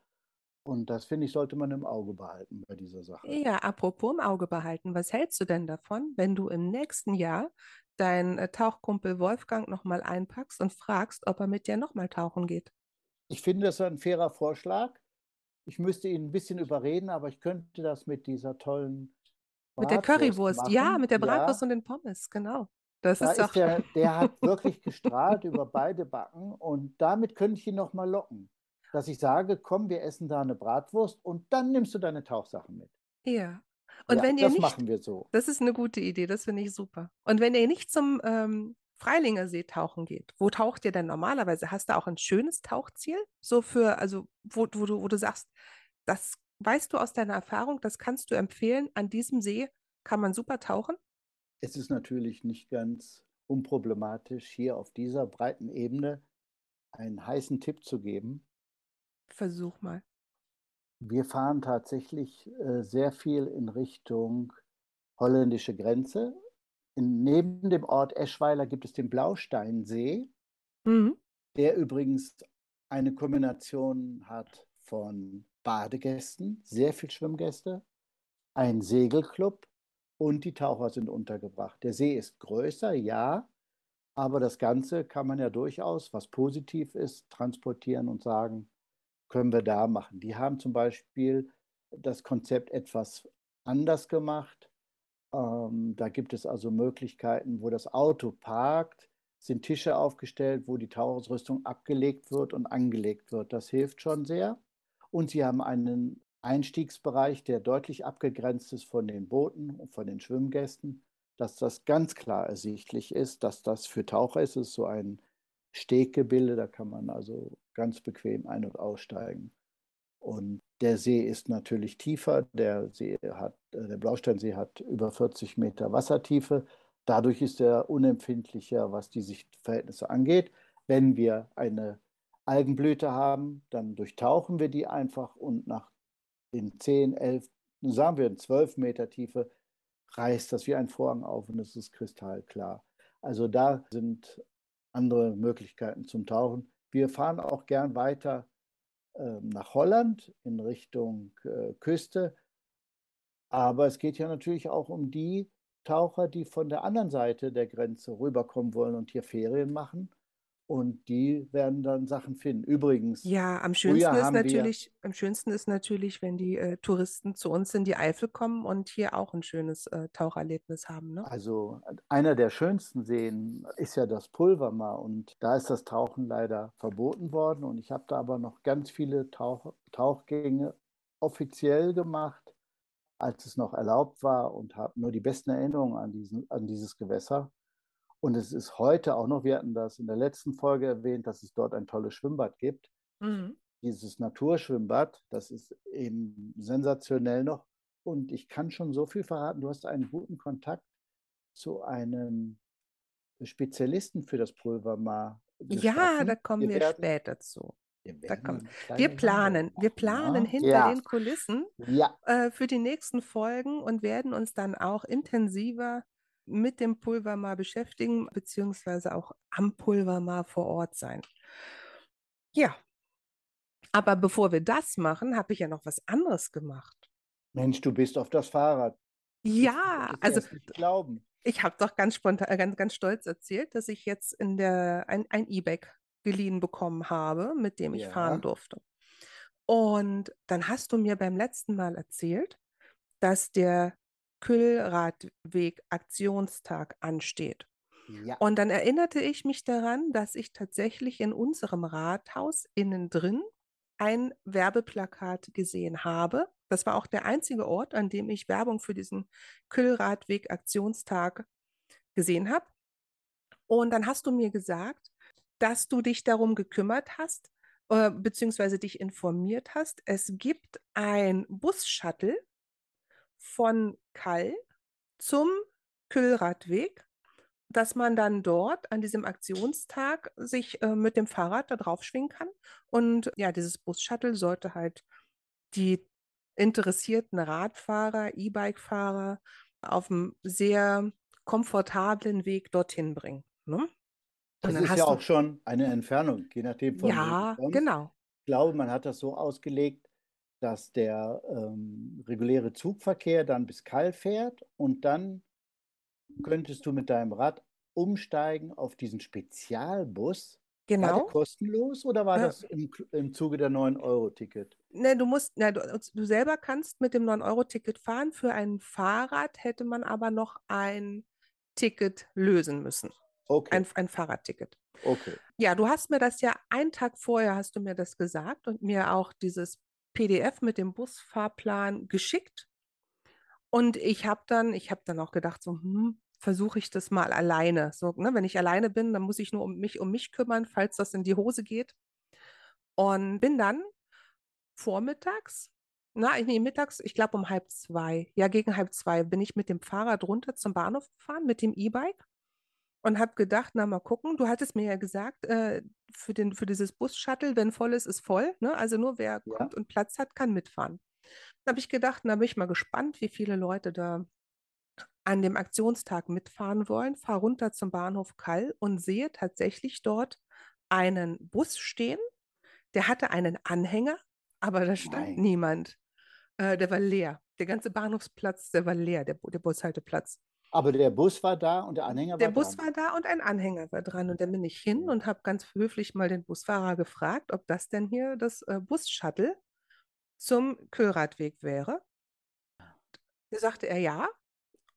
Und 0.62 0.90
das, 0.90 1.04
finde 1.04 1.26
ich, 1.26 1.32
sollte 1.32 1.56
man 1.56 1.70
im 1.70 1.86
Auge 1.86 2.14
behalten 2.14 2.64
bei 2.66 2.74
dieser 2.74 3.02
Sache. 3.02 3.26
Ja, 3.28 3.56
apropos 3.58 4.12
im 4.12 4.20
Auge 4.20 4.46
behalten, 4.46 4.94
was 4.94 5.12
hältst 5.12 5.40
du 5.40 5.44
denn 5.44 5.66
davon, 5.66 6.12
wenn 6.16 6.34
du 6.34 6.48
im 6.48 6.70
nächsten 6.70 7.14
Jahr 7.14 7.50
deinen 7.96 8.38
äh, 8.38 8.48
Tauchkumpel 8.48 9.18
Wolfgang 9.18 9.68
nochmal 9.68 10.02
einpackst 10.02 10.60
und 10.60 10.72
fragst, 10.72 11.26
ob 11.26 11.40
er 11.40 11.46
mit 11.46 11.66
dir 11.66 11.76
nochmal 11.76 12.08
tauchen 12.08 12.46
geht? 12.46 12.72
Ich 13.28 13.40
finde, 13.40 13.66
das 13.66 13.76
ist 13.76 13.82
ein 13.82 13.98
fairer 13.98 14.30
Vorschlag. 14.30 14.98
Ich 15.64 15.78
müsste 15.78 16.08
ihn 16.08 16.26
ein 16.26 16.32
bisschen 16.32 16.58
überreden, 16.58 17.08
aber 17.08 17.28
ich 17.28 17.40
könnte 17.40 17.82
das 17.82 18.06
mit 18.06 18.26
dieser 18.26 18.58
tollen 18.58 19.14
Mit 19.76 19.90
der 19.90 19.98
Currywurst, 19.98 20.68
ja, 20.68 20.84
machen. 20.84 21.00
mit 21.02 21.10
der 21.10 21.18
Bratwurst 21.18 21.62
Ja, 21.62 21.64
und 21.64 21.70
den 21.70 21.82
Pommes, 21.84 22.30
genau. 22.30 22.68
Das 23.02 23.20
da 23.20 23.32
ist 23.32 23.38
ist 23.38 23.38
doch. 23.38 23.52
der, 23.52 23.82
der 23.94 24.16
hat 24.20 24.32
wirklich 24.42 24.82
gestrahlt 24.82 25.44
über 25.44 25.66
beide 25.66 26.04
Backen 26.04 26.52
und 26.54 27.00
damit 27.00 27.34
könnte 27.36 27.58
ich 27.58 27.66
ihn 27.66 27.76
noch 27.76 27.92
mal 27.94 28.08
locken, 28.08 28.50
dass 28.92 29.08
ich 29.08 29.18
sage, 29.18 29.56
komm, 29.56 29.88
wir 29.88 30.02
essen 30.02 30.28
da 30.28 30.40
eine 30.42 30.54
Bratwurst 30.54 31.18
und 31.24 31.46
dann 31.52 31.72
nimmst 31.72 31.94
du 31.94 31.98
deine 31.98 32.24
Tauchsachen 32.24 32.78
mit. 32.78 32.90
Ja. 33.24 33.62
Und 34.08 34.18
Ja, 34.18 34.22
wenn 34.22 34.38
ihr 34.38 34.46
das 34.46 34.52
nicht, 34.52 34.60
machen 34.60 34.86
wir 34.86 35.02
so. 35.02 35.28
das 35.32 35.48
ist 35.48 35.60
eine 35.60 35.72
gute 35.72 36.00
Idee, 36.00 36.26
das 36.26 36.44
finde 36.44 36.62
ich 36.62 36.74
super. 36.74 37.10
Und 37.24 37.40
wenn 37.40 37.54
ihr 37.54 37.66
nicht 37.68 37.90
zum 37.92 38.20
ähm, 38.24 38.76
Freilinger 38.98 39.48
See 39.48 39.64
tauchen 39.64 40.04
geht, 40.06 40.34
wo 40.38 40.50
taucht 40.50 40.84
ihr 40.84 40.92
denn 40.92 41.06
normalerweise? 41.06 41.70
Hast 41.70 41.88
du 41.88 41.96
auch 41.96 42.06
ein 42.06 42.18
schönes 42.18 42.62
Tauchziel? 42.62 43.18
So 43.40 43.62
für, 43.62 43.98
also 43.98 44.26
wo, 44.44 44.62
wo 44.74 44.86
du, 44.86 45.02
wo 45.02 45.08
du 45.08 45.16
sagst, 45.18 45.48
das 46.06 46.34
weißt 46.60 46.92
du 46.92 46.98
aus 46.98 47.12
deiner 47.12 47.34
Erfahrung, 47.34 47.80
das 47.80 47.98
kannst 47.98 48.30
du 48.30 48.36
empfehlen, 48.36 48.90
an 48.94 49.10
diesem 49.10 49.40
See 49.42 49.68
kann 50.04 50.20
man 50.20 50.34
super 50.34 50.58
tauchen? 50.60 50.96
Es 51.62 51.74
ist 51.74 51.88
natürlich 51.88 52.44
nicht 52.44 52.68
ganz 52.68 53.24
unproblematisch, 53.46 54.46
hier 54.50 54.76
auf 54.76 54.90
dieser 54.90 55.26
breiten 55.26 55.70
Ebene 55.70 56.22
einen 56.92 57.26
heißen 57.26 57.60
Tipp 57.60 57.84
zu 57.84 58.00
geben. 58.00 58.46
Versuch 59.34 59.80
mal. 59.82 60.04
Wir 61.02 61.26
fahren 61.26 61.60
tatsächlich 61.60 62.46
äh, 62.58 62.82
sehr 62.82 63.12
viel 63.12 63.46
in 63.48 63.68
Richtung 63.68 64.54
holländische 65.18 65.76
Grenze. 65.76 66.34
In, 66.94 67.22
neben 67.22 67.68
dem 67.68 67.84
Ort 67.84 68.16
Eschweiler 68.16 68.66
gibt 68.66 68.84
es 68.86 68.92
den 68.94 69.10
Blausteinsee, 69.10 70.30
Mhm. 70.86 71.14
der 71.56 71.76
übrigens 71.76 72.36
eine 72.88 73.14
Kombination 73.14 74.28
hat 74.28 74.66
von 74.80 75.46
Badegästen, 75.62 76.60
sehr 76.64 76.92
viel 76.92 77.10
Schwimmgäste, 77.10 77.82
ein 78.54 78.80
Segelclub 78.80 79.66
und 80.18 80.44
die 80.44 80.54
Taucher 80.54 80.90
sind 80.90 81.08
untergebracht. 81.08 81.82
Der 81.82 81.92
See 81.92 82.16
ist 82.16 82.38
größer, 82.40 82.92
ja, 82.92 83.48
aber 84.14 84.40
das 84.40 84.58
Ganze 84.58 85.04
kann 85.04 85.26
man 85.26 85.38
ja 85.38 85.50
durchaus, 85.50 86.12
was 86.12 86.28
positiv 86.28 86.94
ist, 86.94 87.30
transportieren 87.30 88.08
und 88.08 88.22
sagen, 88.22 88.68
können 89.28 89.52
wir 89.52 89.62
da 89.62 89.86
machen. 89.86 90.20
Die 90.20 90.36
haben 90.36 90.58
zum 90.58 90.72
Beispiel 90.72 91.50
das 91.90 92.22
Konzept 92.22 92.70
etwas 92.70 93.28
anders 93.64 94.08
gemacht. 94.08 94.70
Ähm, 95.32 95.94
da 95.96 96.08
gibt 96.08 96.32
es 96.32 96.44
also 96.44 96.70
Möglichkeiten, 96.70 97.62
wo 97.62 97.70
das 97.70 97.86
Auto 97.86 98.32
parkt, 98.32 99.08
sind 99.38 99.62
Tische 99.62 99.96
aufgestellt, 99.96 100.64
wo 100.66 100.76
die 100.76 100.88
Tauchausrüstung 100.88 101.64
abgelegt 101.64 102.30
wird 102.30 102.52
und 102.52 102.66
angelegt 102.66 103.32
wird. 103.32 103.52
Das 103.52 103.70
hilft 103.70 104.02
schon 104.02 104.24
sehr. 104.24 104.58
Und 105.10 105.30
sie 105.30 105.44
haben 105.44 105.60
einen 105.60 106.20
Einstiegsbereich, 106.42 107.44
der 107.44 107.60
deutlich 107.60 108.04
abgegrenzt 108.04 108.72
ist 108.72 108.84
von 108.84 109.06
den 109.06 109.28
Booten 109.28 109.70
und 109.70 109.92
von 109.92 110.06
den 110.06 110.20
Schwimmgästen, 110.20 111.02
dass 111.36 111.56
das 111.56 111.84
ganz 111.84 112.14
klar 112.14 112.46
ersichtlich 112.46 113.14
ist, 113.14 113.42
dass 113.44 113.62
das 113.62 113.86
für 113.86 114.06
Taucher 114.06 114.42
ist. 114.42 114.56
Es 114.56 114.68
ist 114.68 114.74
so 114.74 114.86
ein 114.86 115.20
Steggebilde, 115.72 116.56
da 116.56 116.66
kann 116.66 116.88
man 116.88 117.10
also 117.10 117.50
ganz 117.74 118.00
bequem 118.00 118.46
ein- 118.46 118.64
und 118.64 118.78
aussteigen. 118.78 119.52
Und 120.18 120.60
der 120.80 120.98
See 120.98 121.20
ist 121.20 121.48
natürlich 121.48 121.96
tiefer. 121.96 122.46
Der, 122.52 122.90
See 122.90 123.18
hat, 123.22 123.54
äh, 123.72 123.86
der 123.86 123.96
Blausteinsee 123.96 124.54
hat 124.54 124.80
über 124.80 125.10
40 125.10 125.56
Meter 125.56 125.92
Wassertiefe. 125.92 126.66
Dadurch 127.06 127.40
ist 127.40 127.60
er 127.60 127.88
unempfindlicher, 127.88 128.92
was 128.92 129.08
die 129.08 129.22
Sichtverhältnisse 129.22 130.10
angeht. 130.10 130.52
Wenn 130.86 131.16
wir 131.16 131.48
eine 131.56 131.98
Algenblüte 132.44 133.10
haben, 133.10 133.64
dann 133.70 133.94
durchtauchen 133.96 134.58
wir 134.58 134.68
die 134.68 134.86
einfach 134.86 135.36
und 135.36 135.66
nach 135.66 135.90
in 136.52 136.80
10, 136.80 137.16
11, 137.16 137.48
sagen 137.82 138.16
wir 138.16 138.26
in 138.26 138.38
12 138.38 138.76
Meter 138.76 139.08
Tiefe 139.08 139.50
reißt 140.14 140.52
das 140.52 140.66
wie 140.66 140.74
ein 140.74 140.88
Vorhang 140.88 141.22
auf 141.22 141.48
und 141.48 141.58
es 141.60 141.76
ist 141.76 141.92
kristallklar. 141.92 142.84
Also 143.22 143.48
da 143.48 143.84
sind 143.90 144.42
andere 144.92 145.36
Möglichkeiten 145.36 146.06
zum 146.06 146.26
Tauchen. 146.26 146.72
Wir 146.90 147.08
fahren 147.08 147.38
auch 147.38 147.66
gern 147.66 147.94
weiter 147.94 148.48
äh, 149.14 149.40
nach 149.40 149.74
Holland 149.74 150.34
in 150.42 150.58
Richtung 150.60 151.32
äh, 151.44 151.74
Küste. 151.74 152.34
Aber 153.50 153.86
es 153.86 153.98
geht 153.98 154.18
ja 154.18 154.28
natürlich 154.28 154.68
auch 154.68 154.88
um 154.88 155.10
die 155.10 155.50
Taucher, 155.84 156.28
die 156.28 156.44
von 156.44 156.68
der 156.68 156.84
anderen 156.84 157.10
Seite 157.10 157.52
der 157.52 157.66
Grenze 157.66 158.18
rüberkommen 158.18 158.74
wollen 158.74 158.94
und 158.94 159.10
hier 159.10 159.22
Ferien 159.22 159.72
machen. 159.72 160.10
Und 160.70 161.08
die 161.08 161.48
werden 161.50 161.82
dann 161.82 162.06
Sachen 162.06 162.36
finden. 162.36 162.62
Übrigens, 162.62 163.24
Ja, 163.24 163.60
am 163.60 163.74
schönsten 163.74 164.14
ist 164.14 164.22
haben 164.22 164.34
wir, 164.34 164.44
natürlich, 164.44 164.92
am 165.02 165.12
schönsten 165.12 165.50
ist 165.50 165.66
natürlich, 165.66 166.22
wenn 166.22 166.36
die 166.36 166.58
äh, 166.58 166.76
Touristen 166.76 167.34
zu 167.34 167.50
uns 167.50 167.74
in 167.74 167.82
die 167.82 167.96
Eifel 167.96 168.28
kommen 168.28 168.64
und 168.64 168.88
hier 168.88 169.14
auch 169.14 169.34
ein 169.34 169.42
schönes 169.42 169.88
äh, 169.88 170.08
Taucherlebnis 170.12 170.88
haben, 170.88 171.14
ne? 171.14 171.28
also 171.28 171.80
einer 172.08 172.36
der 172.36 172.50
schönsten 172.50 173.02
Seen 173.02 173.66
ist 173.78 173.96
ja 173.96 174.06
das 174.06 174.28
Pulvermar 174.28 175.02
und 175.02 175.36
da 175.40 175.56
ist 175.56 175.70
das 175.70 175.84
Tauchen 175.84 176.28
leider 176.28 176.72
verboten 176.78 177.32
worden. 177.32 177.64
Und 177.64 177.78
ich 177.78 177.90
habe 177.90 178.04
da 178.06 178.20
aber 178.20 178.38
noch 178.38 178.62
ganz 178.62 178.90
viele 178.90 179.28
Tauch 179.30 179.74
Tauchgänge 179.90 180.74
offiziell 181.18 181.94
gemacht, 181.94 182.54
als 183.18 183.44
es 183.44 183.56
noch 183.56 183.74
erlaubt 183.74 184.22
war 184.22 184.54
und 184.54 184.76
habe 184.76 184.98
nur 185.00 185.10
die 185.10 185.20
besten 185.20 185.50
Erinnerungen 185.50 185.96
an, 185.96 186.12
diesen, 186.12 186.46
an 186.48 186.68
dieses 186.68 186.96
Gewässer. 186.96 187.50
Und 188.20 188.36
es 188.36 188.52
ist 188.52 188.78
heute 188.78 189.14
auch 189.14 189.26
noch, 189.26 189.44
wir 189.44 189.56
hatten 189.56 189.74
das 189.74 189.98
in 189.98 190.06
der 190.06 190.16
letzten 190.16 190.52
Folge 190.52 190.86
erwähnt, 190.86 191.26
dass 191.26 191.42
es 191.42 191.54
dort 191.54 191.74
ein 191.74 191.86
tolles 191.86 192.14
Schwimmbad 192.14 192.58
gibt. 192.58 192.90
Mhm. 193.20 193.56
Dieses 193.82 194.18
Naturschwimmbad, 194.18 195.22
das 195.30 195.50
ist 195.50 195.74
eben 195.92 196.54
sensationell 196.58 197.44
noch. 197.44 197.64
Und 198.02 198.30
ich 198.30 198.48
kann 198.48 198.70
schon 198.70 198.92
so 198.92 199.06
viel 199.06 199.24
verraten, 199.24 199.62
du 199.62 199.68
hast 199.68 199.86
einen 199.86 200.10
guten 200.10 200.36
Kontakt 200.36 200.84
zu 201.54 201.82
einem 201.82 202.58
Spezialisten 203.42 204.22
für 204.22 204.36
das 204.36 204.52
Pulvermar 204.52 205.40
Ja, 205.68 206.24
da 206.24 206.36
kommen 206.36 206.68
Wir 206.68 206.80
wir 206.80 206.90
später 206.90 207.38
zu. 207.38 207.74
wir 208.04 208.14
Da 208.20 208.36
kommen. 208.36 208.68
Wir 208.96 209.08
planen, 209.08 209.72
wir 209.76 209.88
machen, 209.88 209.96
planen 209.96 210.42
ne? 210.42 210.48
hinter 210.48 210.68
Ja, 210.68 210.92
den 210.92 211.02
Kulissen 211.02 211.66
ja. 211.86 212.16
äh, 212.24 212.50
für 212.50 212.66
die 212.66 212.78
nächsten 212.78 213.22
Folgen 213.22 213.82
und 213.82 214.02
werden 214.02 214.34
uns 214.34 214.52
dann 214.52 214.74
auch 214.74 215.04
intensiver 215.04 216.02
mit 216.50 216.80
dem 216.80 217.00
Pulvermar 217.00 217.56
beschäftigen, 217.56 218.28
beziehungsweise 218.32 219.14
auch 219.14 219.32
am 219.50 219.76
Pulvermar 219.76 220.44
vor 220.44 220.66
Ort 220.66 220.94
sein. 220.94 221.22
Ja, 222.52 222.76
aber 223.92 224.16
bevor 224.16 224.52
wir 224.52 224.60
das 224.60 224.96
machen, 224.96 225.36
habe 225.36 225.52
ich 225.52 225.58
ja 225.60 225.68
noch 225.68 225.84
was 225.84 226.06
anderes 226.06 226.52
gemacht. 226.52 227.10
Mensch, 227.52 227.80
du 227.80 227.92
bist 227.92 228.16
auf 228.16 228.30
das 228.30 228.48
Fahrrad. 228.48 228.96
Ja, 229.44 230.14
es 230.20 230.36
also 230.36 230.56
glauben. 230.74 231.26
ich 231.42 231.62
habe 231.62 231.74
doch 231.78 231.96
ganz 231.96 232.14
spontan, 232.14 232.48
äh, 232.48 232.56
ganz, 232.56 232.76
ganz 232.76 232.94
stolz 232.94 233.26
erzählt, 233.26 233.74
dass 233.74 233.88
ich 233.88 234.04
jetzt 234.04 234.34
in 234.34 234.56
der 234.56 235.08
ein, 235.08 235.26
ein 235.30 235.48
E-Bike 235.48 235.92
geliehen 236.22 236.60
bekommen 236.60 237.08
habe, 237.10 237.54
mit 237.56 237.78
dem 237.78 237.94
ich 237.94 238.06
fahren 238.06 238.34
Ja, 238.34 238.40
durfte. 238.40 238.80
Und 239.66 240.34
dann 240.46 240.68
hast 240.68 240.92
du 240.92 240.98
mir 240.98 241.16
beim 241.16 241.36
letzten 241.36 241.74
Mal 241.74 241.96
erzählt, 241.96 242.58
dass 243.20 243.50
der 243.50 243.96
Kühlradweg-Aktionstag 244.40 246.96
ansteht. 247.00 247.66
ja, 248.24 248.36
Und 248.38 248.56
dann 248.56 248.70
erinnerte 248.70 249.20
ich 249.20 249.44
mich 249.44 249.64
daran, 249.64 250.12
dass 250.12 250.34
ich 250.34 250.52
tatsächlich 250.52 251.20
in 251.20 251.32
unserem 251.32 251.84
Rathaus 251.84 252.66
innen 252.74 253.10
drin 253.10 253.42
ein 253.98 254.34
Werbeplakat 254.44 255.50
gesehen 255.52 256.04
habe. 256.04 256.48
Das 256.68 256.86
war 256.86 256.96
auch 256.96 257.06
der 257.06 257.26
einzige 257.26 257.68
Ort, 257.68 257.94
an 257.94 258.08
dem 258.08 258.30
ich 258.30 258.48
Werbung 258.48 258.80
für 258.80 258.94
diesen 258.94 259.28
Kühlradweg-Aktionstag 259.68 261.44
gesehen 262.14 262.50
habe. 262.50 262.64
Und 263.66 263.90
dann 263.90 264.06
hast 264.06 264.26
du 264.26 264.32
mir 264.32 264.50
gesagt, 264.50 265.12
dass 265.58 265.86
du 265.86 266.00
dich 266.00 266.24
darum 266.24 266.54
gekümmert 266.54 267.18
hast, 267.18 267.50
äh, 267.90 268.10
beziehungsweise 268.10 268.78
dich 268.78 269.00
informiert 269.00 269.74
hast. 269.74 270.00
Es 270.06 270.32
gibt 270.34 270.80
ein 270.94 271.44
Bus-Shuttle 271.48 272.36
von 273.40 273.98
Kall 274.12 274.54
zum 275.18 275.48
Kühlradweg, 276.08 277.06
dass 277.68 277.94
man 277.94 278.16
dann 278.16 278.42
dort 278.42 278.90
an 278.92 279.00
diesem 279.00 279.24
Aktionstag 279.24 280.32
sich 280.36 280.82
äh, 280.82 280.94
mit 280.94 281.16
dem 281.16 281.26
Fahrrad 281.26 281.70
da 281.70 281.76
drauf 281.76 282.04
schwingen 282.04 282.28
kann. 282.28 282.48
Und 282.90 283.32
ja, 283.36 283.52
dieses 283.52 283.78
Bus-Shuttle 283.78 284.34
sollte 284.34 284.74
halt 284.74 285.04
die 285.74 286.06
interessierten 286.56 287.38
Radfahrer, 287.38 288.36
E-Bike-Fahrer 288.36 289.40
auf 289.82 290.10
einem 290.10 290.36
sehr 290.42 291.10
komfortablen 291.44 292.44
Weg 292.44 292.70
dorthin 292.70 293.14
bringen. 293.14 293.44
Ne? 293.64 293.88
Das 294.62 294.74
ist 294.74 294.96
ja 294.96 295.04
auch 295.04 295.20
schon 295.20 295.60
eine 295.64 295.86
Entfernung, 295.86 296.46
je 296.52 296.62
nachdem 296.62 296.98
von 296.98 297.08
ja, 297.08 297.56
genau. 297.70 298.12
Ich 298.40 298.46
glaube, 298.46 298.76
man 298.76 298.90
hat 298.90 299.06
das 299.06 299.18
so 299.18 299.34
ausgelegt, 299.36 300.09
dass 300.60 300.92
der 300.92 301.42
ähm, 301.48 302.22
reguläre 302.28 302.72
Zugverkehr 302.72 303.44
dann 303.44 303.66
bis 303.66 303.84
Kall 303.84 304.12
fährt 304.12 304.64
und 304.76 305.04
dann 305.04 305.42
könntest 306.42 306.86
du 306.86 306.92
mit 306.92 307.10
deinem 307.10 307.32
Rad 307.32 307.62
umsteigen 307.94 308.72
auf 308.72 308.96
diesen 308.96 309.20
Spezialbus. 309.20 310.58
Genau. 310.86 311.06
War 311.06 311.14
der 311.14 311.24
kostenlos 311.24 312.04
oder 312.04 312.26
war 312.26 312.38
äh, 312.38 312.42
das 312.42 312.62
im, 312.64 312.90
im 313.12 313.32
Zuge 313.32 313.56
der 313.56 313.70
9-Euro-Ticket? 313.70 314.76
Ne, 314.90 315.16
du 315.16 315.24
musst, 315.24 315.56
ne, 315.56 315.72
du, 315.72 315.80
du 316.14 316.24
selber 316.24 316.56
kannst 316.56 317.00
mit 317.00 317.14
dem 317.14 317.24
9-Euro-Ticket 317.24 317.98
fahren. 317.98 318.32
Für 318.32 318.52
ein 318.52 318.80
Fahrrad 318.80 319.62
hätte 319.62 319.84
man 319.84 320.02
aber 320.02 320.30
noch 320.30 320.56
ein 320.66 321.24
Ticket 321.76 322.28
lösen 322.34 322.82
müssen. 322.82 323.10
Okay. 323.46 323.76
Ein, 323.76 323.86
ein 323.94 324.08
Fahrradticket. 324.08 324.76
Okay. 325.04 325.34
Ja, 325.56 325.74
du 325.74 325.88
hast 325.88 326.10
mir 326.10 326.18
das 326.18 326.40
ja 326.40 326.54
einen 326.68 326.92
Tag 326.92 327.18
vorher 327.18 327.54
hast 327.54 327.76
du 327.76 327.80
mir 327.80 327.94
das 327.94 328.16
gesagt 328.16 328.66
und 328.66 328.82
mir 328.82 329.12
auch 329.12 329.32
dieses 329.32 329.78
PDF 330.12 330.60
mit 330.62 330.78
dem 330.78 330.92
Busfahrplan 330.92 332.08
geschickt. 332.08 332.68
Und 333.70 333.96
ich 333.96 334.26
habe 334.26 334.42
dann, 334.46 334.74
ich 334.74 334.90
habe 334.90 335.02
dann 335.04 335.20
auch 335.20 335.30
gedacht, 335.30 335.62
so, 335.62 335.72
hm, 335.72 336.20
versuche 336.38 336.78
ich 336.78 336.90
das 336.90 337.10
mal 337.10 337.32
alleine. 337.32 337.92
So, 337.94 338.12
ne, 338.16 338.34
wenn 338.34 338.44
ich 338.44 338.58
alleine 338.58 338.90
bin, 338.90 339.12
dann 339.12 339.22
muss 339.22 339.38
ich 339.38 339.52
nur 339.52 339.62
um 339.62 339.76
mich 339.76 340.00
um 340.00 340.10
mich 340.10 340.32
kümmern, 340.32 340.66
falls 340.66 340.96
das 340.96 341.14
in 341.14 341.22
die 341.22 341.34
Hose 341.34 341.62
geht. 341.62 341.94
Und 342.96 343.40
bin 343.40 343.58
dann 343.58 343.82
vormittags, 344.76 345.70
na, 346.14 346.38
nee, 346.42 346.58
mittags, 346.58 347.00
ich 347.00 347.14
glaube 347.14 347.36
um 347.36 347.48
halb 347.48 347.70
zwei, 347.70 348.32
ja, 348.34 348.48
gegen 348.48 348.76
halb 348.76 348.92
zwei 348.92 349.22
bin 349.22 349.40
ich 349.40 349.54
mit 349.56 349.68
dem 349.68 349.80
Fahrrad 349.80 350.24
runter 350.24 350.56
zum 350.56 350.74
Bahnhof 350.74 351.08
gefahren, 351.12 351.46
mit 351.46 351.62
dem 351.62 351.72
E-Bike 351.74 352.26
und 353.02 353.18
habe 353.18 353.34
gedacht, 353.34 353.72
na 353.74 353.86
mal 353.86 354.00
gucken, 354.00 354.36
du 354.36 354.46
hattest 354.46 354.76
mir 354.76 354.84
ja 354.84 354.96
gesagt, 354.96 355.46
äh, 355.46 355.82
für, 356.14 356.34
den, 356.34 356.54
für 356.54 356.66
dieses 356.66 356.92
Bus-Shuttle, 356.92 357.56
wenn 357.56 357.72
voll 357.72 357.94
ist, 357.94 358.06
ist 358.06 358.24
voll. 358.24 358.54
Ne? 358.60 358.74
Also 358.76 358.96
nur 358.96 359.18
wer 359.18 359.42
ja. 359.44 359.56
kommt 359.56 359.74
und 359.74 359.88
Platz 359.88 360.18
hat, 360.18 360.34
kann 360.34 360.52
mitfahren. 360.52 361.00
Da 361.64 361.70
habe 361.70 361.78
ich 361.78 361.88
gedacht, 361.88 362.22
na 362.24 362.36
bin 362.36 362.44
ich 362.44 362.56
mal 362.56 362.66
gespannt, 362.66 363.20
wie 363.20 363.28
viele 363.28 363.56
Leute 363.56 363.92
da 363.92 364.24
an 365.24 365.42
dem 365.42 365.56
Aktionstag 365.56 366.28
mitfahren 366.28 366.88
wollen. 366.88 367.16
Fahre 367.16 367.40
runter 367.40 367.72
zum 367.72 367.90
Bahnhof 367.90 368.36
Kall 368.36 368.74
und 368.78 368.98
sehe 368.98 369.30
tatsächlich 369.32 370.02
dort 370.02 370.38
einen 370.88 371.38
Bus 371.48 371.78
stehen. 371.78 372.18
Der 372.94 373.08
hatte 373.08 373.30
einen 373.30 373.58
Anhänger, 373.64 374.18
aber 374.60 374.84
da 374.84 374.96
stand 374.96 375.28
Nein. 375.28 375.34
niemand. 375.36 375.98
Äh, 376.56 376.76
der 376.76 376.90
war 376.90 377.00
leer. 377.00 377.40
Der 377.58 377.66
ganze 377.66 377.90
Bahnhofsplatz, 377.90 378.70
der 378.70 378.86
war 378.86 378.94
leer, 378.94 379.24
der, 379.24 379.38
der 379.42 379.58
Bushalteplatz. 379.58 380.40
Aber 380.72 380.92
der 380.92 381.10
Bus 381.10 381.42
war 381.42 381.56
da 381.56 381.80
und 381.80 381.96
der 381.96 382.04
Anhänger 382.06 382.38
der 382.38 382.54
war 382.54 382.62
Bus 382.62 382.78
war 382.78 382.92
da 382.92 383.16
und 383.16 383.26
ein 383.26 383.40
Anhänger 383.40 383.90
war 383.90 384.02
dran. 384.02 384.30
Und 384.30 384.40
dann 384.40 384.52
bin 384.52 384.62
ich 384.62 384.78
hin 384.78 385.10
und 385.10 385.26
habe 385.26 385.40
ganz 385.42 385.74
höflich 385.74 386.14
mal 386.14 386.28
den 386.28 386.44
Busfahrer 386.44 386.96
gefragt, 386.96 387.52
ob 387.52 387.66
das 387.66 387.88
denn 387.88 388.06
hier 388.06 388.36
das 388.36 388.62
äh, 388.62 388.78
Bus-Shuttle 388.80 389.56
zum 390.38 390.78
Köhradweg 390.90 391.62
wäre. 391.62 392.00
Da 393.50 393.58
sagte 393.58 393.88
er 393.88 393.98
ja. 393.98 394.28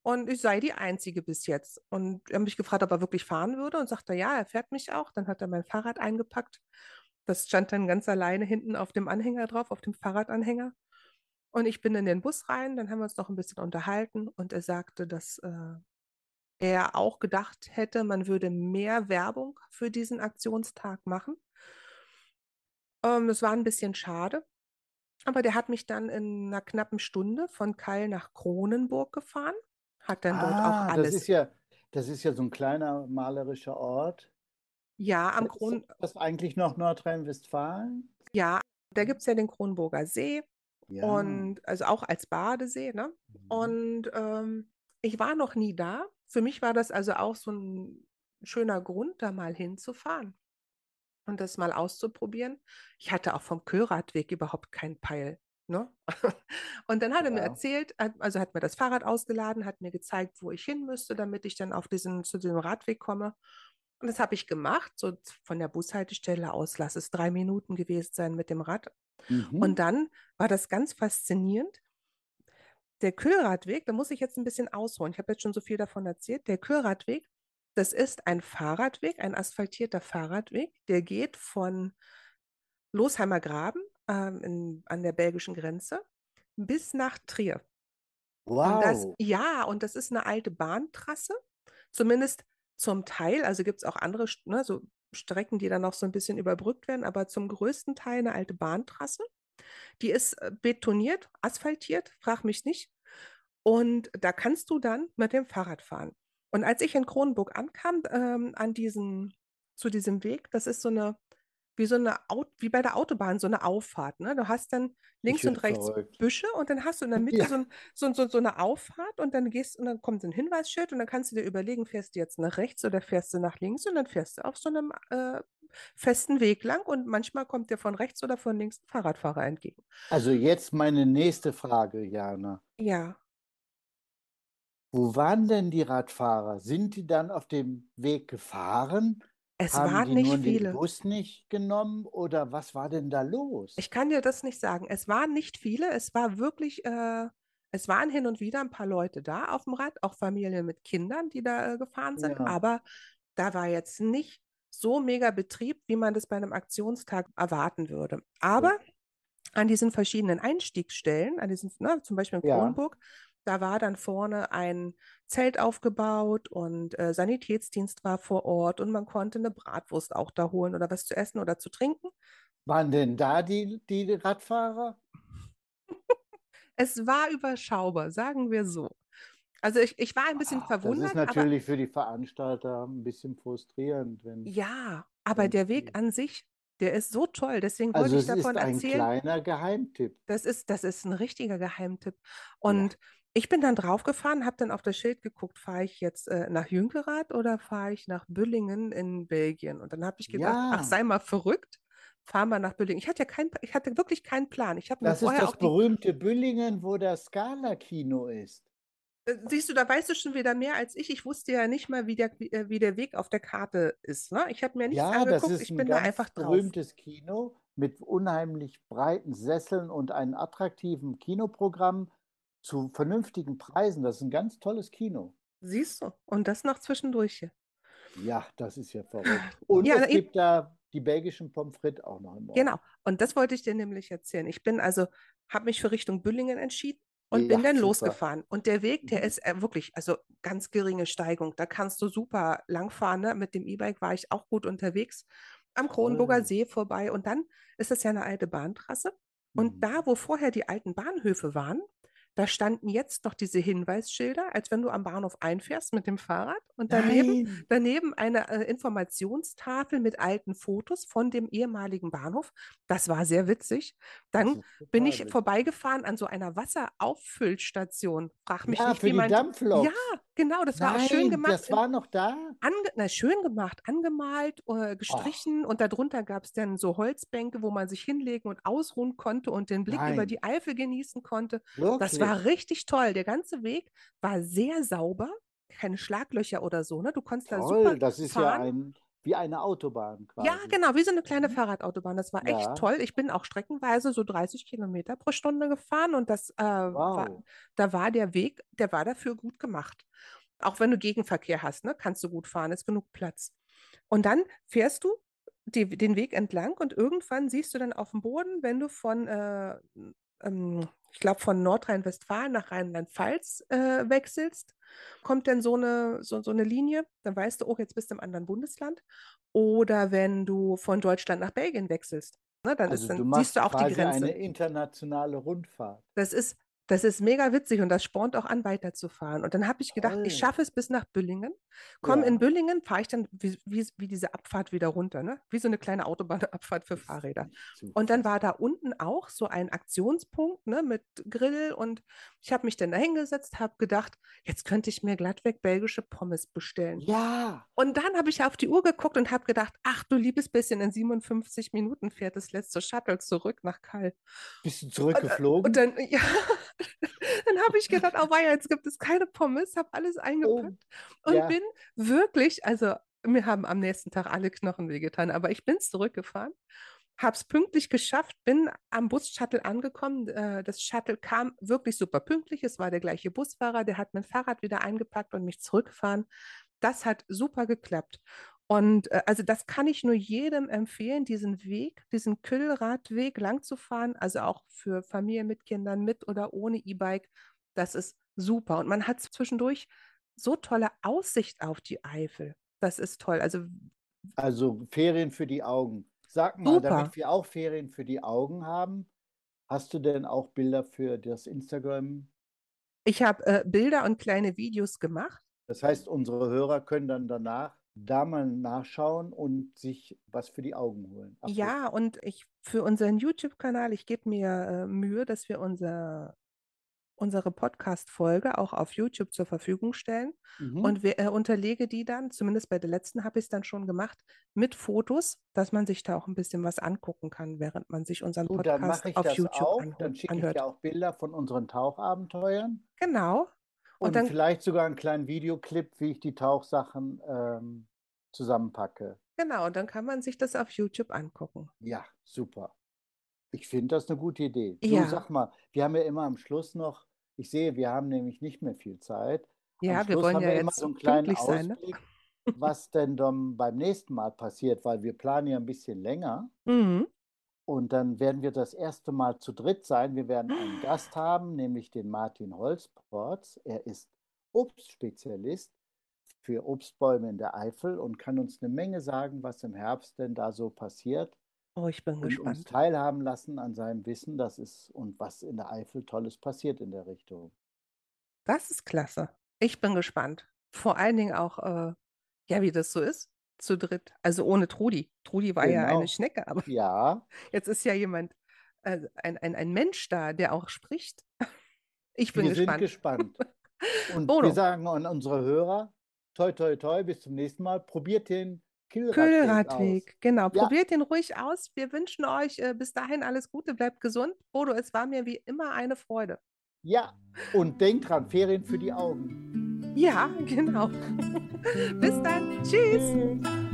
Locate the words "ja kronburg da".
162.47-163.61